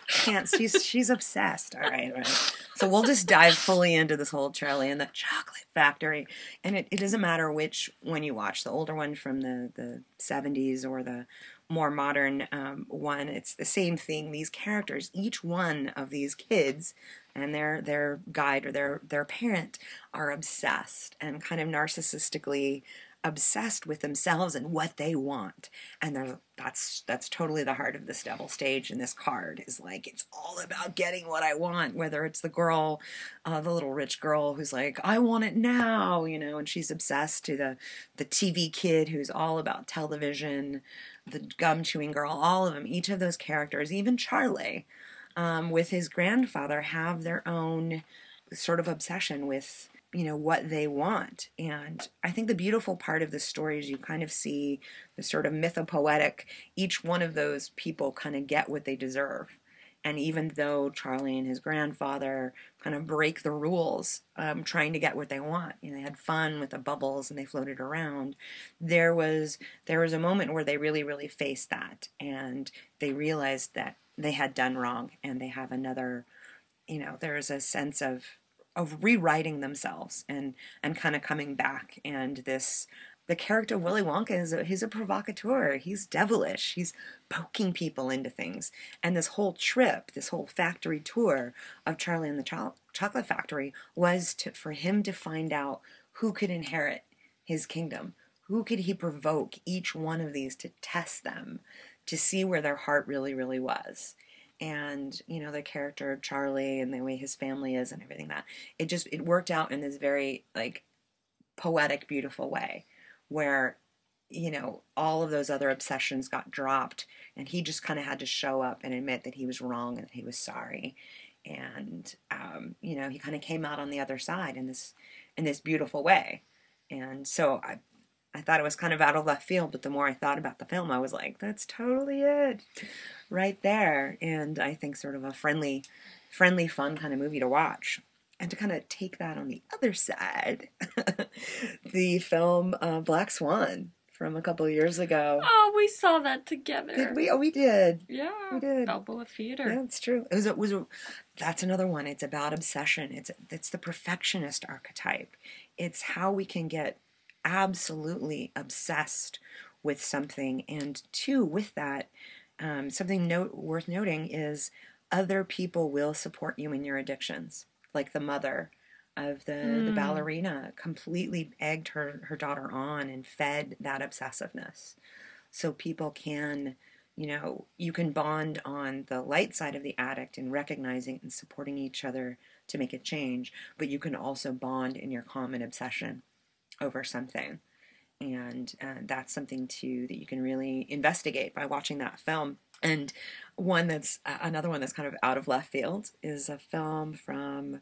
can't. 0.08 0.48
She's 0.48 0.84
she's 0.84 1.10
obsessed. 1.10 1.74
All 1.74 1.82
right, 1.82 2.10
all 2.10 2.18
right. 2.18 2.56
So 2.74 2.88
we'll 2.88 3.04
just 3.04 3.26
dive 3.26 3.54
fully 3.54 3.94
into 3.94 4.16
this 4.16 4.30
whole 4.30 4.50
Charlie 4.50 4.90
and 4.90 5.00
the 5.00 5.08
Chocolate 5.12 5.66
Factory, 5.72 6.26
and 6.62 6.76
it, 6.76 6.88
it 6.90 7.00
doesn't 7.00 7.20
matter 7.20 7.50
which 7.50 7.90
one 8.00 8.22
you 8.22 8.34
watch, 8.34 8.64
the 8.64 8.70
older 8.70 8.94
one 8.94 9.14
from 9.14 9.40
the 9.40 9.70
the 9.74 10.02
seventies 10.18 10.84
or 10.84 11.02
the 11.02 11.26
more 11.68 11.90
modern 11.90 12.46
um, 12.52 12.86
one. 12.88 13.28
It's 13.28 13.54
the 13.54 13.64
same 13.64 13.96
thing. 13.96 14.30
These 14.30 14.50
characters, 14.50 15.10
each 15.12 15.42
one 15.42 15.88
of 15.96 16.10
these 16.10 16.34
kids 16.34 16.94
and 17.42 17.54
their 17.54 17.80
their 17.80 18.20
guide 18.32 18.66
or 18.66 18.72
their 18.72 19.00
their 19.06 19.24
parent 19.24 19.78
are 20.12 20.30
obsessed 20.30 21.16
and 21.20 21.42
kind 21.42 21.60
of 21.60 21.68
narcissistically 21.68 22.82
obsessed 23.26 23.86
with 23.88 24.00
themselves 24.00 24.54
and 24.54 24.70
what 24.70 24.96
they 24.98 25.16
want. 25.16 25.68
And 26.00 26.38
that's 26.56 27.02
that's 27.06 27.28
totally 27.28 27.64
the 27.64 27.74
heart 27.74 27.96
of 27.96 28.06
this 28.06 28.22
devil 28.22 28.48
stage 28.48 28.90
and 28.90 29.00
this 29.00 29.12
card 29.12 29.64
is 29.66 29.80
like 29.80 30.06
it's 30.06 30.24
all 30.32 30.60
about 30.60 30.94
getting 30.94 31.26
what 31.26 31.42
I 31.42 31.54
want, 31.54 31.96
whether 31.96 32.24
it's 32.24 32.40
the 32.40 32.48
girl, 32.48 33.00
uh, 33.44 33.60
the 33.60 33.72
little 33.72 33.92
rich 33.92 34.20
girl 34.20 34.54
who's 34.54 34.72
like, 34.72 35.00
I 35.02 35.18
want 35.18 35.44
it 35.44 35.56
now, 35.56 36.24
you 36.24 36.38
know, 36.38 36.58
and 36.58 36.68
she's 36.68 36.90
obsessed 36.90 37.44
to 37.46 37.56
the 37.56 37.76
the 38.16 38.24
TV 38.24 38.72
kid 38.72 39.08
who's 39.08 39.30
all 39.30 39.58
about 39.58 39.88
television, 39.88 40.82
the 41.26 41.40
gum 41.58 41.82
chewing 41.82 42.12
girl, 42.12 42.30
all 42.30 42.68
of 42.68 42.74
them, 42.74 42.86
each 42.86 43.08
of 43.08 43.18
those 43.18 43.36
characters, 43.36 43.92
even 43.92 44.16
Charlie, 44.16 44.86
um, 45.36 45.70
with 45.70 45.90
his 45.90 46.08
grandfather, 46.08 46.82
have 46.82 47.22
their 47.22 47.46
own 47.46 48.02
sort 48.52 48.80
of 48.80 48.88
obsession 48.88 49.46
with 49.46 49.88
you 50.12 50.24
know 50.24 50.36
what 50.36 50.70
they 50.70 50.86
want. 50.86 51.48
And 51.58 52.06
i 52.24 52.30
think 52.30 52.48
the 52.48 52.54
beautiful 52.54 52.96
part 52.96 53.22
of 53.22 53.30
the 53.30 53.40
story 53.40 53.78
is 53.78 53.90
you 53.90 53.98
kind 53.98 54.22
of 54.22 54.32
see 54.32 54.80
the 55.16 55.22
sort 55.22 55.46
of 55.46 55.52
mythopoetic 55.52 56.40
each 56.76 57.04
one 57.04 57.22
of 57.22 57.34
those 57.34 57.70
people 57.76 58.12
kind 58.12 58.36
of 58.36 58.46
get 58.46 58.68
what 58.68 58.84
they 58.84 58.96
deserve 58.96 59.58
and 60.06 60.18
even 60.18 60.52
though 60.56 60.88
charlie 60.90 61.36
and 61.36 61.46
his 61.46 61.58
grandfather 61.58 62.54
kind 62.80 62.94
of 62.94 63.06
break 63.06 63.42
the 63.42 63.50
rules 63.50 64.22
um, 64.36 64.62
trying 64.62 64.92
to 64.92 64.98
get 64.98 65.16
what 65.16 65.28
they 65.28 65.40
want 65.40 65.74
you 65.82 65.90
know, 65.90 65.96
they 65.96 66.02
had 66.02 66.16
fun 66.16 66.60
with 66.60 66.70
the 66.70 66.78
bubbles 66.78 67.30
and 67.30 67.38
they 67.38 67.44
floated 67.44 67.80
around 67.80 68.36
there 68.80 69.14
was 69.14 69.58
there 69.86 70.00
was 70.00 70.12
a 70.12 70.18
moment 70.18 70.52
where 70.52 70.64
they 70.64 70.76
really 70.76 71.02
really 71.02 71.28
faced 71.28 71.70
that. 71.70 72.08
And 72.20 72.70
they 73.00 73.12
realized 73.12 73.74
that 73.74 73.96
they 74.18 74.32
had 74.32 74.54
done 74.54 74.76
wrong 74.76 75.10
and 75.22 75.40
they 75.40 75.48
have 75.48 75.72
another 75.72 76.26
you 76.86 76.98
know 76.98 77.16
there's 77.20 77.50
a 77.50 77.60
sense 77.60 78.00
of 78.00 78.24
of 78.74 79.02
rewriting 79.02 79.60
themselves 79.60 80.24
and 80.28 80.54
and 80.82 80.96
kind 80.96 81.16
of 81.16 81.22
coming 81.22 81.54
back. 81.54 81.98
And 82.04 82.38
this 82.38 82.86
the 83.26 83.36
character 83.36 83.74
of 83.74 83.82
Willy 83.82 84.02
Wonka 84.02 84.30
is 84.30 84.52
a, 84.52 84.64
he's 84.64 84.82
a 84.82 84.88
provocateur. 84.88 85.78
He's 85.78 86.06
devilish. 86.06 86.74
He's 86.74 86.92
poking 87.28 87.72
people 87.72 88.08
into 88.10 88.30
things. 88.30 88.70
And 89.02 89.16
this 89.16 89.28
whole 89.28 89.52
trip, 89.52 90.12
this 90.12 90.28
whole 90.28 90.46
factory 90.46 91.00
tour 91.00 91.52
of 91.84 91.98
Charlie 91.98 92.28
and 92.28 92.38
the 92.38 92.44
Cho- 92.44 92.74
Chocolate 92.92 93.26
Factory 93.26 93.72
was 93.94 94.34
to, 94.34 94.52
for 94.52 94.72
him 94.72 95.02
to 95.02 95.12
find 95.12 95.52
out 95.52 95.80
who 96.12 96.32
could 96.32 96.50
inherit 96.50 97.02
his 97.44 97.66
kingdom. 97.66 98.14
Who 98.48 98.62
could 98.62 98.80
he 98.80 98.94
provoke 98.94 99.56
each 99.64 99.94
one 99.94 100.20
of 100.20 100.32
these 100.32 100.54
to 100.56 100.70
test 100.80 101.24
them, 101.24 101.60
to 102.06 102.16
see 102.16 102.44
where 102.44 102.62
their 102.62 102.76
heart 102.76 103.06
really, 103.08 103.34
really 103.34 103.58
was 103.58 104.14
and 104.58 105.20
you 105.26 105.38
know 105.38 105.52
the 105.52 105.60
character 105.60 106.12
of 106.12 106.22
Charlie 106.22 106.80
and 106.80 106.92
the 106.92 107.02
way 107.02 107.16
his 107.16 107.34
family 107.34 107.74
is 107.74 107.92
and 107.92 108.02
everything 108.02 108.28
that 108.28 108.44
it 108.78 108.86
just 108.86 109.06
it 109.12 109.22
worked 109.22 109.50
out 109.50 109.70
in 109.70 109.80
this 109.82 109.98
very 109.98 110.44
like 110.54 110.82
poetic 111.56 112.08
beautiful 112.08 112.48
way 112.48 112.86
where 113.28 113.76
you 114.28 114.50
know 114.50 114.82
all 114.96 115.22
of 115.22 115.30
those 115.30 115.50
other 115.50 115.70
obsessions 115.70 116.28
got 116.28 116.50
dropped 116.50 117.06
and 117.36 117.48
he 117.48 117.62
just 117.62 117.82
kind 117.82 117.98
of 117.98 118.04
had 118.04 118.18
to 118.18 118.26
show 118.26 118.60
up 118.60 118.80
and 118.82 118.92
admit 118.92 119.24
that 119.24 119.34
he 119.34 119.46
was 119.46 119.60
wrong 119.60 119.96
and 119.96 120.06
that 120.06 120.14
he 120.14 120.24
was 120.24 120.38
sorry 120.38 120.96
and 121.44 122.16
um, 122.30 122.74
you 122.80 122.96
know 122.96 123.08
he 123.08 123.18
kind 123.18 123.36
of 123.36 123.40
came 123.40 123.64
out 123.64 123.78
on 123.78 123.90
the 123.90 124.00
other 124.00 124.18
side 124.18 124.56
in 124.56 124.66
this 124.66 124.94
in 125.36 125.44
this 125.44 125.60
beautiful 125.60 126.02
way 126.02 126.42
and 126.90 127.26
so 127.26 127.60
I 127.62 127.78
I 128.36 128.42
thought 128.42 128.60
it 128.60 128.64
was 128.64 128.76
kind 128.76 128.92
of 128.92 129.00
out 129.00 129.16
of 129.16 129.24
left 129.24 129.44
field, 129.44 129.72
but 129.72 129.80
the 129.80 129.88
more 129.88 130.06
I 130.06 130.12
thought 130.12 130.36
about 130.36 130.58
the 130.58 130.66
film, 130.66 130.90
I 130.90 130.98
was 130.98 131.10
like, 131.10 131.38
that's 131.38 131.64
totally 131.64 132.20
it 132.20 132.60
right 133.30 133.60
there. 133.62 134.18
And 134.20 134.58
I 134.58 134.74
think 134.74 134.96
sort 134.96 135.16
of 135.16 135.24
a 135.24 135.32
friendly, 135.32 135.84
friendly, 136.30 136.68
fun 136.68 136.98
kind 136.98 137.14
of 137.14 137.18
movie 137.18 137.40
to 137.40 137.48
watch. 137.48 138.02
And 138.38 138.50
to 138.50 138.56
kind 138.56 138.72
of 138.72 138.86
take 138.88 139.18
that 139.18 139.38
on 139.38 139.48
the 139.48 139.62
other 139.72 139.94
side, 139.94 140.68
the 141.92 142.18
film 142.18 142.74
uh, 142.82 143.00
Black 143.00 143.30
Swan 143.30 143.92
from 144.16 144.36
a 144.36 144.42
couple 144.42 144.66
of 144.66 144.72
years 144.72 144.98
ago. 144.98 145.40
Oh, 145.42 145.72
we 145.76 145.88
saw 145.88 146.18
that 146.20 146.46
together. 146.46 146.94
Did 146.94 147.16
we? 147.16 147.30
Oh, 147.30 147.36
we 147.36 147.50
did. 147.50 148.04
Yeah, 148.08 148.32
we 148.52 148.60
did. 148.60 148.86
Balboa 148.86 149.24
Theater. 149.24 149.68
Yeah, 149.68 149.82
it's 149.82 150.00
true. 150.00 150.26
It 150.30 150.34
was. 150.34 150.46
It 150.46 150.58
was. 150.58 150.72
A, 150.72 150.86
that's 151.38 151.62
another 151.62 151.86
one. 151.86 152.06
It's 152.06 152.22
about 152.22 152.52
obsession. 152.52 153.12
It's 153.12 153.30
it's 153.50 153.70
the 153.70 153.78
perfectionist 153.78 154.64
archetype. 154.68 155.36
It's 155.76 156.02
how 156.02 156.32
we 156.32 156.44
can 156.44 156.68
get 156.68 156.98
absolutely 157.44 158.52
obsessed 158.56 159.38
with 159.82 160.02
something, 160.02 160.64
and 160.68 161.02
two, 161.12 161.44
with 161.44 161.74
that, 161.74 162.08
um, 162.58 162.90
something 162.90 163.28
note, 163.28 163.54
worth 163.54 163.86
noting 163.86 164.26
is 164.28 164.70
other 165.12 165.44
people 165.44 165.90
will 165.90 166.12
support 166.12 166.58
you 166.58 166.72
in 166.72 166.84
your 166.84 166.96
addictions, 166.96 167.66
like 167.96 168.12
the 168.12 168.20
mother 168.20 168.70
of 169.16 169.44
the, 169.46 169.52
mm. 169.52 169.84
the 169.86 169.90
hmm. 169.90 169.96
ballerina 169.96 170.72
completely 170.76 171.50
egged 171.58 171.88
her, 171.88 172.20
her 172.28 172.36
daughter 172.36 172.70
on 172.70 173.08
and 173.08 173.26
fed 173.26 173.76
that 173.80 174.02
obsessiveness. 174.02 174.94
So 175.50 175.72
people 175.72 176.10
can, 176.10 176.76
you 177.16 177.26
know, 177.26 177.64
you 177.78 177.92
can 177.92 178.12
bond 178.12 178.60
on 178.64 179.06
the 179.08 179.22
light 179.22 179.56
side 179.56 179.74
of 179.74 179.82
the 179.82 179.94
addict 179.96 180.36
and 180.36 180.52
recognizing 180.52 181.18
and 181.22 181.32
supporting 181.32 181.78
each 181.78 182.04
other 182.04 182.38
to 182.68 182.78
make 182.78 182.92
a 182.92 182.98
change, 182.98 183.52
but 183.78 183.88
you 183.88 183.98
can 183.98 184.14
also 184.14 184.52
bond 184.52 184.96
in 184.96 185.10
your 185.10 185.22
common 185.22 185.62
obsession 185.62 186.22
over 186.80 187.02
something 187.02 187.58
and 188.20 188.74
uh, 188.80 188.94
that's 189.02 189.32
something 189.32 189.66
too 189.66 190.06
that 190.06 190.18
you 190.18 190.26
can 190.26 190.42
really 190.42 190.86
investigate 190.88 191.54
by 191.54 191.66
watching 191.66 191.98
that 191.98 192.18
film 192.18 192.56
and 192.82 193.12
one 193.56 193.88
that's 193.88 194.18
another 194.24 194.68
one 194.68 194.80
that's 194.80 194.92
kind 194.92 195.08
of 195.08 195.14
out 195.22 195.38
of 195.38 195.48
left 195.48 195.70
field 195.70 196.10
is 196.22 196.48
a 196.48 196.58
film 196.58 197.14
from 197.14 197.80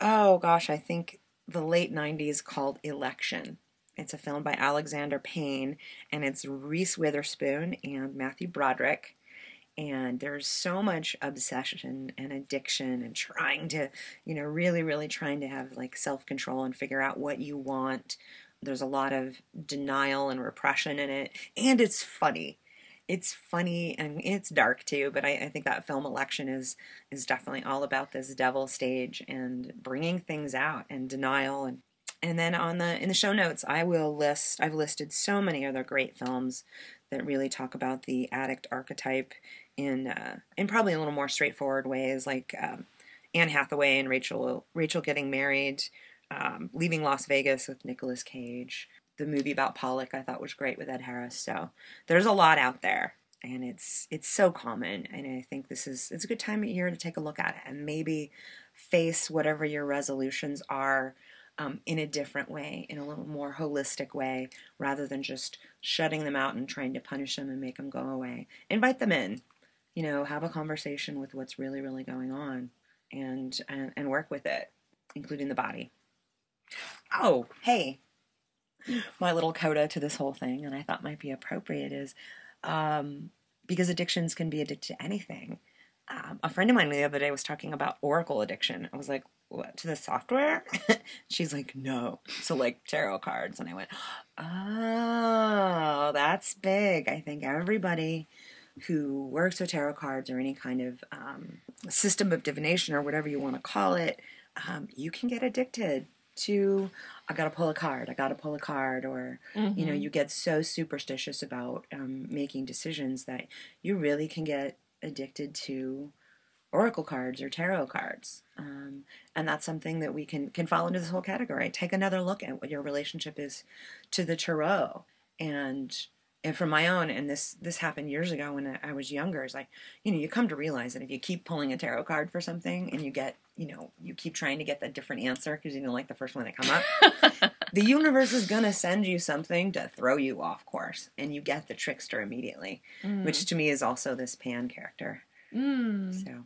oh 0.00 0.38
gosh 0.38 0.68
i 0.68 0.76
think 0.76 1.20
the 1.48 1.62
late 1.62 1.92
90s 1.92 2.44
called 2.44 2.78
election. 2.84 3.56
It's 3.96 4.12
a 4.12 4.18
film 4.18 4.42
by 4.42 4.52
alexander 4.52 5.18
payne 5.18 5.78
and 6.12 6.24
it's 6.24 6.44
reese 6.44 6.96
witherspoon 6.96 7.76
and 7.82 8.14
matthew 8.14 8.46
broderick. 8.46 9.16
And 9.76 10.20
there's 10.20 10.46
so 10.46 10.82
much 10.82 11.16
obsession 11.22 12.12
and 12.18 12.32
addiction 12.32 13.02
and 13.02 13.14
trying 13.14 13.68
to 13.68 13.88
you 14.24 14.34
know 14.34 14.42
really 14.42 14.82
really 14.82 15.08
trying 15.08 15.40
to 15.40 15.48
have 15.48 15.72
like 15.72 15.96
self-control 15.96 16.64
and 16.64 16.76
figure 16.76 17.00
out 17.00 17.18
what 17.18 17.40
you 17.40 17.56
want. 17.56 18.18
There's 18.60 18.82
a 18.82 18.86
lot 18.86 19.12
of 19.12 19.40
denial 19.66 20.30
and 20.30 20.42
repression 20.42 20.98
in 20.98 21.10
it, 21.10 21.32
and 21.56 21.80
it's 21.80 22.02
funny. 22.02 22.58
It's 23.08 23.32
funny 23.32 23.98
and 23.98 24.20
it's 24.22 24.50
dark 24.50 24.84
too, 24.84 25.10
but 25.12 25.24
I, 25.24 25.36
I 25.36 25.48
think 25.48 25.64
that 25.64 25.86
film 25.86 26.04
election 26.04 26.48
is 26.48 26.76
is 27.10 27.26
definitely 27.26 27.64
all 27.64 27.82
about 27.82 28.12
this 28.12 28.34
devil 28.34 28.66
stage 28.66 29.22
and 29.26 29.72
bringing 29.82 30.18
things 30.18 30.54
out 30.54 30.84
and 30.90 31.08
denial 31.08 31.64
and 31.64 31.78
and 32.22 32.38
then 32.38 32.54
on 32.54 32.78
the 32.78 33.00
in 33.02 33.08
the 33.08 33.14
show 33.14 33.32
notes 33.32 33.64
I 33.66 33.84
will 33.84 34.14
list 34.14 34.60
I've 34.60 34.74
listed 34.74 35.12
so 35.12 35.40
many 35.40 35.64
other 35.64 35.82
great 35.82 36.16
films 36.16 36.64
that 37.10 37.24
really 37.24 37.48
talk 37.48 37.74
about 37.74 38.02
the 38.02 38.30
addict 38.30 38.66
archetype 38.70 39.32
in 39.76 40.08
uh, 40.08 40.40
in 40.56 40.66
probably 40.66 40.92
a 40.92 40.98
little 40.98 41.12
more 41.12 41.28
straightforward 41.28 41.86
ways, 41.86 42.26
like 42.26 42.54
um, 42.60 42.86
Anne 43.34 43.48
Hathaway 43.48 43.98
and 43.98 44.08
Rachel 44.08 44.66
Rachel 44.74 45.00
getting 45.00 45.30
married, 45.30 45.84
um, 46.30 46.68
Leaving 46.74 47.02
Las 47.02 47.26
Vegas 47.26 47.68
with 47.68 47.84
Nicolas 47.84 48.22
Cage. 48.22 48.88
The 49.18 49.26
movie 49.26 49.52
about 49.52 49.74
Pollock 49.74 50.14
I 50.14 50.22
thought 50.22 50.40
was 50.40 50.54
great 50.54 50.78
with 50.78 50.88
Ed 50.88 51.02
Harris. 51.02 51.36
So 51.36 51.70
there's 52.06 52.26
a 52.26 52.32
lot 52.32 52.56
out 52.56 52.82
there, 52.82 53.14
and 53.42 53.64
it's 53.64 54.06
it's 54.10 54.28
so 54.28 54.50
common. 54.50 55.06
And 55.12 55.26
I 55.26 55.42
think 55.42 55.68
this 55.68 55.86
is 55.86 56.10
it's 56.10 56.24
a 56.24 56.28
good 56.28 56.38
time 56.40 56.62
of 56.62 56.68
year 56.68 56.88
to 56.88 56.96
take 56.96 57.16
a 57.16 57.20
look 57.20 57.38
at 57.38 57.56
it 57.56 57.68
and 57.68 57.84
maybe 57.84 58.30
face 58.72 59.28
whatever 59.28 59.64
your 59.64 59.84
resolutions 59.84 60.62
are 60.68 61.14
um, 61.58 61.80
in 61.84 61.98
a 61.98 62.06
different 62.06 62.48
way, 62.48 62.86
in 62.88 62.98
a 62.98 63.04
little 63.04 63.26
more 63.26 63.56
holistic 63.58 64.14
way, 64.14 64.48
rather 64.78 65.06
than 65.06 65.22
just 65.22 65.58
shutting 65.80 66.24
them 66.24 66.36
out 66.36 66.54
and 66.54 66.68
trying 66.68 66.94
to 66.94 67.00
punish 67.00 67.36
them 67.36 67.50
and 67.50 67.60
make 67.60 67.76
them 67.76 67.90
go 67.90 68.08
away. 68.08 68.46
Invite 68.70 69.00
them 69.00 69.10
in, 69.10 69.42
you 69.94 70.04
know, 70.04 70.24
have 70.24 70.44
a 70.44 70.48
conversation 70.48 71.18
with 71.18 71.34
what's 71.34 71.58
really 71.58 71.80
really 71.80 72.04
going 72.04 72.30
on, 72.30 72.70
and 73.12 73.58
and, 73.68 73.92
and 73.96 74.08
work 74.08 74.30
with 74.30 74.46
it, 74.46 74.70
including 75.14 75.48
the 75.48 75.54
body. 75.54 75.90
Oh, 77.12 77.46
hey. 77.62 77.98
My 79.20 79.32
little 79.32 79.52
coda 79.52 79.88
to 79.88 80.00
this 80.00 80.16
whole 80.16 80.32
thing, 80.32 80.64
and 80.64 80.74
I 80.74 80.82
thought 80.82 81.02
might 81.02 81.18
be 81.18 81.30
appropriate, 81.30 81.92
is 81.92 82.14
um, 82.64 83.30
because 83.66 83.88
addictions 83.88 84.34
can 84.34 84.50
be 84.50 84.60
addicted 84.60 84.94
to 84.94 85.02
anything. 85.02 85.58
Um, 86.08 86.40
a 86.42 86.48
friend 86.48 86.70
of 86.70 86.76
mine 86.76 86.88
the 86.88 87.04
other 87.04 87.18
day 87.18 87.30
was 87.30 87.42
talking 87.42 87.72
about 87.72 87.98
Oracle 88.00 88.40
addiction. 88.40 88.88
I 88.92 88.96
was 88.96 89.08
like, 89.08 89.24
what, 89.48 89.76
to 89.78 89.86
the 89.86 89.96
software? 89.96 90.64
She's 91.28 91.52
like, 91.52 91.74
no. 91.74 92.20
So, 92.42 92.54
like, 92.54 92.84
tarot 92.86 93.18
cards. 93.20 93.60
And 93.60 93.68
I 93.68 93.74
went, 93.74 93.90
oh, 94.38 96.10
that's 96.12 96.54
big. 96.54 97.08
I 97.08 97.20
think 97.20 97.44
everybody 97.44 98.28
who 98.86 99.26
works 99.26 99.60
with 99.60 99.70
tarot 99.70 99.94
cards 99.94 100.30
or 100.30 100.38
any 100.38 100.54
kind 100.54 100.80
of 100.80 101.02
um, 101.12 101.58
system 101.88 102.32
of 102.32 102.42
divination 102.42 102.94
or 102.94 103.02
whatever 103.02 103.28
you 103.28 103.40
want 103.40 103.56
to 103.56 103.60
call 103.60 103.94
it, 103.94 104.20
um, 104.68 104.88
you 104.94 105.10
can 105.10 105.28
get 105.28 105.42
addicted 105.42 106.06
to 106.38 106.90
I 107.28 107.34
gotta 107.34 107.50
pull 107.50 107.68
a 107.68 107.74
card, 107.74 108.08
I 108.08 108.14
gotta 108.14 108.34
pull 108.34 108.54
a 108.54 108.58
card, 108.58 109.04
or 109.04 109.40
mm-hmm. 109.54 109.78
you 109.78 109.86
know, 109.86 109.92
mm-hmm. 109.92 110.02
you 110.02 110.10
get 110.10 110.30
so 110.30 110.62
superstitious 110.62 111.42
about 111.42 111.86
um, 111.92 112.26
making 112.30 112.64
decisions 112.64 113.24
that 113.24 113.46
you 113.82 113.96
really 113.96 114.28
can 114.28 114.44
get 114.44 114.78
addicted 115.02 115.54
to 115.54 116.12
oracle 116.72 117.04
cards 117.04 117.40
or 117.40 117.48
tarot 117.48 117.86
cards. 117.86 118.42
Um, 118.56 119.04
and 119.34 119.48
that's 119.48 119.64
something 119.64 120.00
that 120.00 120.14
we 120.14 120.24
can, 120.24 120.50
can 120.50 120.66
fall 120.66 120.86
into 120.86 121.00
this 121.00 121.10
whole 121.10 121.22
category. 121.22 121.70
Take 121.70 121.92
another 121.92 122.20
look 122.20 122.42
at 122.42 122.60
what 122.60 122.70
your 122.70 122.82
relationship 122.82 123.38
is 123.38 123.64
to 124.10 124.24
the 124.24 124.36
tarot. 124.36 125.04
And 125.40 125.96
and 126.48 126.56
from 126.56 126.70
my 126.70 126.88
own, 126.88 127.10
and 127.10 127.28
this 127.28 127.58
this 127.60 127.76
happened 127.76 128.10
years 128.10 128.32
ago 128.32 128.54
when 128.54 128.78
I, 128.82 128.94
was 128.94 129.12
younger, 129.12 129.44
is 129.44 129.52
like, 129.52 129.68
you 130.02 130.10
know, 130.10 130.16
you 130.16 130.30
come 130.30 130.48
to 130.48 130.56
realize 130.56 130.94
that 130.94 131.02
if 131.02 131.10
you 131.10 131.18
keep 131.18 131.44
pulling 131.44 131.74
a 131.74 131.76
tarot 131.76 132.04
card 132.04 132.30
for 132.30 132.40
something 132.40 132.90
and 132.90 133.02
you 133.02 133.10
get, 133.10 133.36
you 133.54 133.66
know, 133.66 133.90
you 134.02 134.14
keep 134.14 134.32
trying 134.32 134.56
to 134.56 134.64
get 134.64 134.80
the 134.80 134.88
different 134.88 135.20
answer 135.20 135.56
because 135.56 135.76
you 135.76 135.82
don't 135.82 135.92
like 135.92 136.08
the 136.08 136.14
first 136.14 136.34
one 136.34 136.46
that 136.46 136.56
come 136.56 136.70
up, 136.70 137.52
the 137.74 137.84
universe 137.84 138.32
is 138.32 138.46
gonna 138.46 138.72
send 138.72 139.04
you 139.04 139.18
something 139.18 139.72
to 139.72 139.90
throw 139.94 140.16
you 140.16 140.40
off 140.40 140.64
course, 140.64 141.10
and 141.18 141.34
you 141.34 141.42
get 141.42 141.68
the 141.68 141.74
trickster 141.74 142.22
immediately, 142.22 142.80
which 143.02 143.44
to 143.44 143.54
me 143.54 143.68
is 143.68 143.82
also 143.82 144.14
this 144.14 144.34
Pan 144.34 144.68
character. 144.68 145.24
Mm. 145.54 146.24
So 146.24 146.44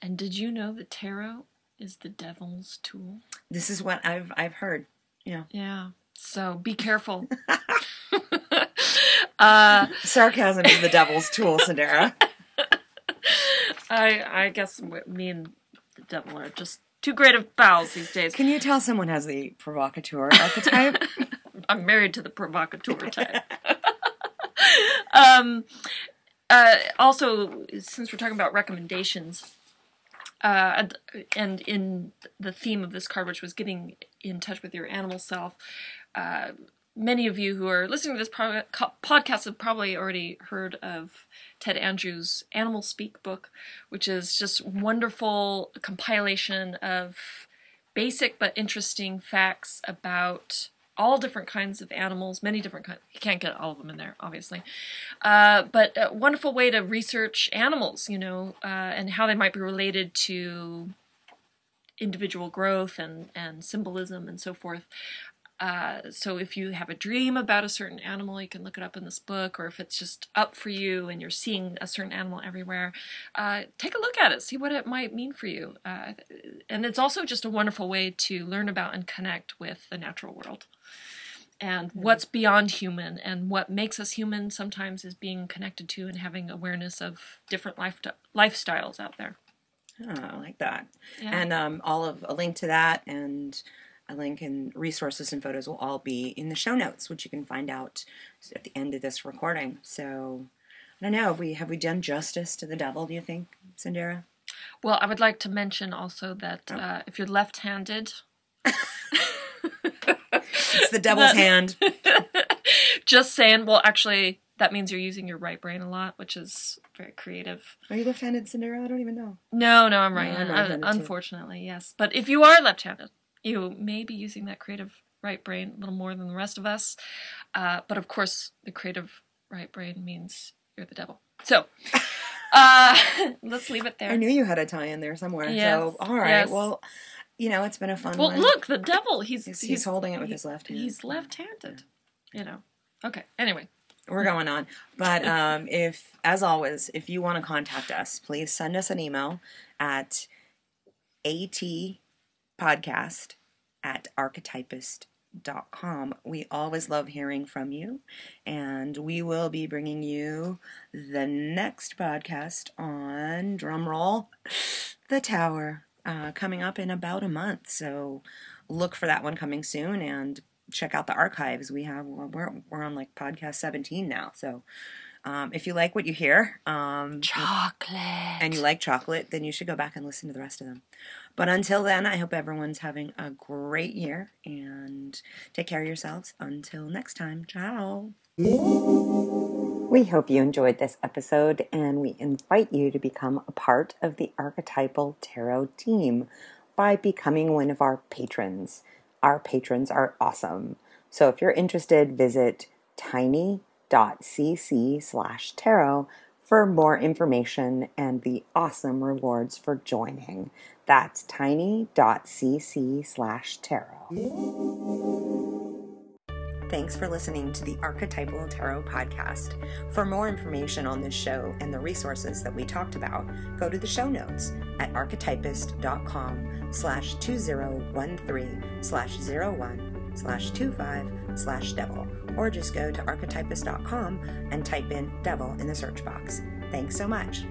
And 0.00 0.16
did 0.16 0.38
you 0.38 0.50
know 0.50 0.72
that 0.72 0.90
tarot 0.90 1.44
is 1.78 1.96
the 1.96 2.08
devil's 2.08 2.78
tool? 2.82 3.18
this 3.50 3.68
is 3.68 3.82
what 3.82 4.00
I've 4.06 4.32
I've 4.34 4.54
heard. 4.54 4.86
yeah 5.26 5.42
Yeah. 5.50 5.90
So 6.20 6.54
be 6.54 6.74
careful. 6.74 7.28
uh, 9.38 9.86
sarcasm 10.02 10.64
is 10.66 10.80
the 10.80 10.88
devil's 10.88 11.30
tool, 11.30 11.58
Cyndera. 11.58 12.14
I 13.90 14.44
I 14.44 14.48
guess 14.50 14.80
me 15.06 15.28
and 15.30 15.46
the 15.96 16.02
devil 16.08 16.38
are 16.38 16.48
just 16.50 16.80
too 17.02 17.12
great 17.14 17.34
of 17.34 17.54
pals 17.56 17.94
these 17.94 18.12
days. 18.12 18.34
Can 18.34 18.46
you 18.48 18.58
tell 18.58 18.80
someone 18.80 19.08
has 19.08 19.26
the 19.26 19.50
provocateur 19.58 20.24
archetype? 20.32 21.02
I'm 21.68 21.84
married 21.86 22.14
to 22.14 22.22
the 22.22 22.30
provocateur 22.30 23.10
type. 23.10 23.42
um, 25.12 25.64
uh, 26.50 26.76
also, 26.98 27.66
since 27.78 28.12
we're 28.12 28.18
talking 28.18 28.34
about 28.34 28.52
recommendations, 28.52 29.54
uh, 30.42 30.72
and- 30.76 30.98
and 31.36 31.60
in 31.62 32.12
the 32.38 32.52
theme 32.52 32.82
of 32.84 32.92
this 32.92 33.08
card, 33.08 33.26
which 33.26 33.42
was 33.42 33.52
getting 33.52 33.96
in 34.22 34.40
touch 34.40 34.62
with 34.62 34.74
your 34.74 34.86
animal 34.88 35.18
self, 35.18 35.56
uh, 36.14 36.48
many 36.98 37.26
of 37.26 37.38
you 37.38 37.54
who 37.54 37.68
are 37.68 37.88
listening 37.88 38.16
to 38.16 38.18
this 38.18 38.28
pro- 38.28 38.62
podcast 39.02 39.44
have 39.44 39.56
probably 39.56 39.96
already 39.96 40.36
heard 40.50 40.74
of 40.82 41.26
Ted 41.60 41.76
Andrews' 41.76 42.44
Animal 42.52 42.82
Speak 42.82 43.22
book, 43.22 43.50
which 43.88 44.08
is 44.08 44.36
just 44.36 44.66
wonderful 44.66 45.70
compilation 45.80 46.74
of 46.76 47.16
basic 47.94 48.38
but 48.38 48.52
interesting 48.56 49.20
facts 49.20 49.80
about 49.86 50.68
all 50.96 51.16
different 51.16 51.46
kinds 51.46 51.80
of 51.80 51.92
animals, 51.92 52.42
many 52.42 52.60
different 52.60 52.84
kinds. 52.84 52.98
You 53.12 53.20
can't 53.20 53.40
get 53.40 53.56
all 53.56 53.70
of 53.70 53.78
them 53.78 53.88
in 53.88 53.96
there, 53.96 54.16
obviously. 54.18 54.62
Uh, 55.22 55.62
but 55.62 55.96
a 55.96 56.12
wonderful 56.12 56.52
way 56.52 56.70
to 56.72 56.80
research 56.80 57.48
animals, 57.52 58.08
you 58.08 58.18
know, 58.18 58.56
uh, 58.64 58.66
and 58.66 59.10
how 59.10 59.28
they 59.28 59.36
might 59.36 59.52
be 59.52 59.60
related 59.60 60.12
to 60.14 60.90
individual 62.00 62.48
growth 62.48 62.98
and, 62.98 63.30
and 63.34 63.64
symbolism 63.64 64.28
and 64.28 64.40
so 64.40 64.54
forth. 64.54 64.86
Uh, 65.60 66.10
so 66.10 66.38
if 66.38 66.56
you 66.56 66.70
have 66.70 66.88
a 66.88 66.94
dream 66.94 67.36
about 67.36 67.64
a 67.64 67.68
certain 67.68 67.98
animal, 67.98 68.40
you 68.40 68.48
can 68.48 68.62
look 68.62 68.78
it 68.78 68.84
up 68.84 68.96
in 68.96 69.04
this 69.04 69.18
book, 69.18 69.58
or 69.58 69.66
if 69.66 69.80
it's 69.80 69.98
just 69.98 70.28
up 70.34 70.54
for 70.54 70.70
you 70.70 71.08
and 71.08 71.20
you're 71.20 71.30
seeing 71.30 71.76
a 71.80 71.86
certain 71.86 72.12
animal 72.12 72.40
everywhere, 72.44 72.92
uh, 73.34 73.62
take 73.76 73.94
a 73.94 74.00
look 74.00 74.16
at 74.18 74.32
it, 74.32 74.42
see 74.42 74.56
what 74.56 74.72
it 74.72 74.86
might 74.86 75.14
mean 75.14 75.32
for 75.32 75.46
you. 75.46 75.74
Uh, 75.84 76.12
and 76.68 76.86
it's 76.86 76.98
also 76.98 77.24
just 77.24 77.44
a 77.44 77.50
wonderful 77.50 77.88
way 77.88 78.10
to 78.10 78.46
learn 78.46 78.68
about 78.68 78.94
and 78.94 79.06
connect 79.06 79.58
with 79.58 79.88
the 79.90 79.98
natural 79.98 80.34
world. 80.34 80.66
And 81.60 81.90
what's 81.92 82.24
beyond 82.24 82.70
human 82.70 83.18
and 83.18 83.50
what 83.50 83.68
makes 83.68 83.98
us 83.98 84.12
human 84.12 84.50
sometimes 84.50 85.04
is 85.04 85.14
being 85.14 85.48
connected 85.48 85.88
to 85.90 86.06
and 86.06 86.18
having 86.18 86.50
awareness 86.50 87.00
of 87.00 87.40
different 87.48 87.78
life 87.78 88.00
lifestyles 88.34 89.00
out 89.00 89.18
there. 89.18 89.36
Oh, 90.06 90.14
I 90.22 90.36
like 90.36 90.58
that. 90.58 90.86
Yeah. 91.20 91.30
And 91.32 91.52
um, 91.52 91.80
all 91.82 92.04
of 92.04 92.24
a 92.28 92.34
link 92.34 92.54
to 92.56 92.68
that 92.68 93.02
and 93.08 93.60
a 94.08 94.14
link 94.14 94.40
and 94.42 94.74
resources 94.74 95.32
and 95.32 95.42
photos 95.42 95.68
will 95.68 95.76
all 95.76 95.98
be 95.98 96.28
in 96.28 96.48
the 96.48 96.54
show 96.54 96.74
notes, 96.74 97.08
which 97.10 97.24
you 97.24 97.30
can 97.30 97.44
find 97.44 97.68
out 97.70 98.04
at 98.56 98.64
the 98.64 98.72
end 98.74 98.94
of 98.94 99.02
this 99.02 99.24
recording. 99.24 99.78
So 99.82 100.46
I 101.00 101.04
don't 101.04 101.12
know. 101.12 101.24
Have 101.24 101.38
we 101.38 101.54
have 101.54 101.68
we 101.70 101.76
done 101.76 102.00
justice 102.02 102.56
to 102.56 102.66
the 102.66 102.76
devil? 102.76 103.06
Do 103.06 103.14
you 103.14 103.20
think, 103.20 103.48
Cyndera? 103.76 104.24
Well, 104.82 104.98
I 105.00 105.06
would 105.06 105.20
like 105.20 105.38
to 105.40 105.48
mention 105.48 105.92
also 105.92 106.34
that 106.34 106.70
uh, 106.72 107.02
if 107.06 107.18
you're 107.18 107.28
left-handed, 107.28 108.12
It's 110.74 110.90
the 110.90 110.98
devil's 110.98 111.32
hand. 111.44 111.76
just 113.06 113.34
saying. 113.34 113.66
Well, 113.66 113.80
actually, 113.84 114.40
that 114.58 114.72
means 114.72 114.90
you're 114.90 115.00
using 115.00 115.28
your 115.28 115.38
right 115.38 115.60
brain 115.60 115.80
a 115.80 115.88
lot, 115.90 116.14
which 116.16 116.36
is 116.36 116.78
very 116.96 117.12
creative. 117.12 117.76
Are 117.90 117.96
you 117.96 118.04
left-handed, 118.04 118.46
Cyndera? 118.46 118.84
I 118.84 118.88
don't 118.88 119.00
even 119.00 119.14
know. 119.16 119.36
No, 119.52 119.88
no, 119.88 120.00
I'm 120.00 120.14
right. 120.14 120.30
I'm 120.36 120.48
Uh, 120.50 120.52
right-handed, 120.52 120.82
too. 120.82 120.88
unfortunately, 120.88 121.64
yes. 121.64 121.94
But 121.96 122.14
if 122.14 122.28
you 122.28 122.42
are 122.42 122.60
left-handed, 122.60 123.10
you 123.42 123.74
may 123.78 124.04
be 124.04 124.14
using 124.14 124.44
that 124.46 124.58
creative 124.58 125.02
right 125.22 125.42
brain 125.42 125.72
a 125.76 125.80
little 125.80 125.94
more 125.94 126.14
than 126.14 126.28
the 126.28 126.34
rest 126.34 126.58
of 126.58 126.66
us. 126.66 126.96
Uh, 127.54 127.80
but 127.88 127.98
of 127.98 128.08
course, 128.08 128.52
the 128.64 128.70
creative 128.70 129.22
right 129.50 129.70
brain 129.72 130.04
means 130.04 130.52
you're 130.76 130.86
the 130.86 130.94
devil. 130.94 131.20
So, 131.44 131.66
uh, 132.52 132.96
let's 133.42 133.70
leave 133.70 133.86
it 133.86 133.98
there. 133.98 134.10
I 134.10 134.16
knew 134.16 134.28
you 134.28 134.44
had 134.44 134.58
a 134.58 134.66
tie 134.66 134.86
in 134.86 135.00
there 135.00 135.16
somewhere. 135.16 135.48
Yes, 135.48 135.78
So 135.80 135.96
all 136.00 136.14
right. 136.14 136.28
yes. 136.30 136.50
Well, 136.50 136.80
you 137.38 137.48
know, 137.50 137.64
it's 137.64 137.78
been 137.78 137.90
a 137.90 137.96
fun 137.96 138.16
well, 138.18 138.28
one. 138.30 138.40
look, 138.40 138.66
the 138.66 138.78
devil. 138.78 139.20
He's 139.20 139.44
He's- 139.44 139.60
he's 139.60 139.84
holding 139.84 140.12
it 140.14 140.18
with 140.20 140.28
he- 140.28 140.32
his 140.34 140.44
left 140.44 140.68
hand. 140.68 140.80
He's 140.80 141.04
left-handed. 141.04 141.82
You 142.32 142.44
know. 142.44 142.62
Okay. 143.04 143.22
Anyway. 143.38 143.68
we're 144.08 144.24
going 144.24 144.48
on. 144.48 144.66
But 144.96 145.24
um, 145.24 145.68
if, 145.70 146.16
as 146.24 146.42
always, 146.42 146.90
if 146.94 147.08
you 147.08 147.22
want 147.22 147.36
to 147.36 147.42
contact 147.42 147.90
us, 147.90 148.18
please 148.18 148.52
send 148.52 148.76
us 148.76 148.90
an 148.90 148.98
email 148.98 149.40
at 149.80 150.26
at 151.24 151.62
atpodcast 152.58 153.34
at 153.82 154.08
archetypist.com. 154.16 156.14
We 156.24 156.46
always 156.50 156.88
love 156.88 157.08
hearing 157.08 157.44
from 157.46 157.72
you, 157.72 158.00
and 158.46 158.96
we 158.96 159.22
will 159.22 159.48
be 159.48 159.66
bringing 159.66 160.02
you 160.02 160.58
the 160.92 161.26
next 161.26 161.96
podcast 161.96 162.70
on 162.78 163.58
drumroll, 163.58 164.28
The 165.08 165.20
Tower, 165.20 165.84
uh, 166.04 166.32
coming 166.32 166.62
up 166.62 166.78
in 166.78 166.90
about 166.90 167.22
a 167.22 167.28
month. 167.28 167.70
So 167.70 168.22
look 168.68 168.94
for 168.94 169.06
that 169.06 169.22
one 169.22 169.36
coming 169.36 169.62
soon 169.62 170.02
and 170.02 170.40
check 170.70 170.94
out 170.94 171.06
the 171.06 171.14
archives. 171.14 171.70
We 171.70 171.84
have 171.84 172.04
we're 172.06 172.50
we're 172.70 172.82
on 172.82 172.94
like 172.94 173.14
podcast 173.14 173.54
17 173.56 174.08
now. 174.08 174.32
So 174.34 174.62
um, 175.24 175.50
if 175.52 175.66
you 175.66 175.74
like 175.74 175.94
what 175.94 176.06
you 176.06 176.12
hear, 176.12 176.60
um, 176.66 177.20
Chocolate. 177.20 177.98
and 178.40 178.54
you 178.54 178.60
like 178.60 178.80
chocolate, 178.80 179.30
then 179.30 179.44
you 179.44 179.52
should 179.52 179.66
go 179.66 179.76
back 179.76 179.96
and 179.96 180.04
listen 180.04 180.28
to 180.28 180.32
the 180.32 180.40
rest 180.40 180.60
of 180.60 180.66
them. 180.66 180.82
But 181.36 181.48
until 181.48 181.82
then, 181.82 182.06
I 182.06 182.16
hope 182.16 182.32
everyone's 182.34 182.78
having 182.78 183.12
a 183.18 183.30
great 183.30 183.94
year 183.94 184.32
and 184.44 185.20
take 185.52 185.66
care 185.66 185.82
of 185.82 185.86
yourselves. 185.86 186.34
Until 186.40 186.88
next 186.88 187.14
time, 187.14 187.44
ciao. 187.46 188.12
We 188.36 190.04
hope 190.04 190.30
you 190.30 190.42
enjoyed 190.42 190.78
this 190.78 190.96
episode 191.02 191.66
and 191.72 192.00
we 192.00 192.14
invite 192.18 192.72
you 192.72 192.90
to 192.90 192.98
become 192.98 193.42
a 193.48 193.52
part 193.52 193.94
of 194.02 194.16
the 194.16 194.32
Archetypal 194.38 195.16
Tarot 195.20 195.70
team 195.76 196.28
by 196.76 196.94
becoming 196.94 197.52
one 197.52 197.70
of 197.70 197.80
our 197.80 198.00
patrons. 198.10 198.82
Our 199.22 199.38
patrons 199.38 199.90
are 199.90 200.14
awesome. 200.20 200.76
So 201.10 201.28
if 201.28 201.40
you're 201.40 201.50
interested, 201.52 202.16
visit 202.18 202.66
tiny.cc 203.88 205.02
slash 205.02 205.52
tarot 205.52 206.08
for 206.42 206.64
more 206.64 206.98
information 206.98 207.88
and 207.96 208.22
the 208.22 208.42
awesome 208.54 209.04
rewards 209.04 209.58
for 209.58 209.76
joining. 209.84 210.50
That's 210.86 211.22
tiny.cc 211.24 213.06
slash 213.06 213.58
tarot. 213.58 214.08
Thanks 216.70 216.96
for 216.96 217.08
listening 217.08 217.52
to 217.54 217.64
the 217.64 217.78
Archetypal 217.80 218.46
Tarot 218.48 218.82
podcast. 218.82 219.54
For 219.90 220.04
more 220.04 220.28
information 220.28 220.86
on 220.86 221.00
this 221.00 221.14
show 221.14 221.54
and 221.60 221.72
the 221.72 221.78
resources 221.78 222.42
that 222.42 222.54
we 222.54 222.66
talked 222.66 222.94
about, 222.94 223.26
go 223.58 223.70
to 223.70 223.78
the 223.78 223.86
show 223.86 224.08
notes 224.08 224.52
at 224.78 224.92
archetypist.com 224.92 226.68
slash 226.70 227.14
2013 227.14 228.62
slash 228.82 229.18
01 229.18 230.12
slash 230.14 230.50
25 230.50 231.27
slash 231.38 231.72
devil, 231.72 232.06
or 232.36 232.50
just 232.50 232.74
go 232.74 232.90
to 232.90 233.02
archetypist.com 233.02 234.20
and 234.50 234.64
type 234.64 234.90
in 234.90 235.10
devil 235.22 235.54
in 235.58 235.66
the 235.66 235.74
search 235.74 236.04
box. 236.04 236.42
Thanks 236.70 236.96
so 236.96 237.08
much. 237.08 237.44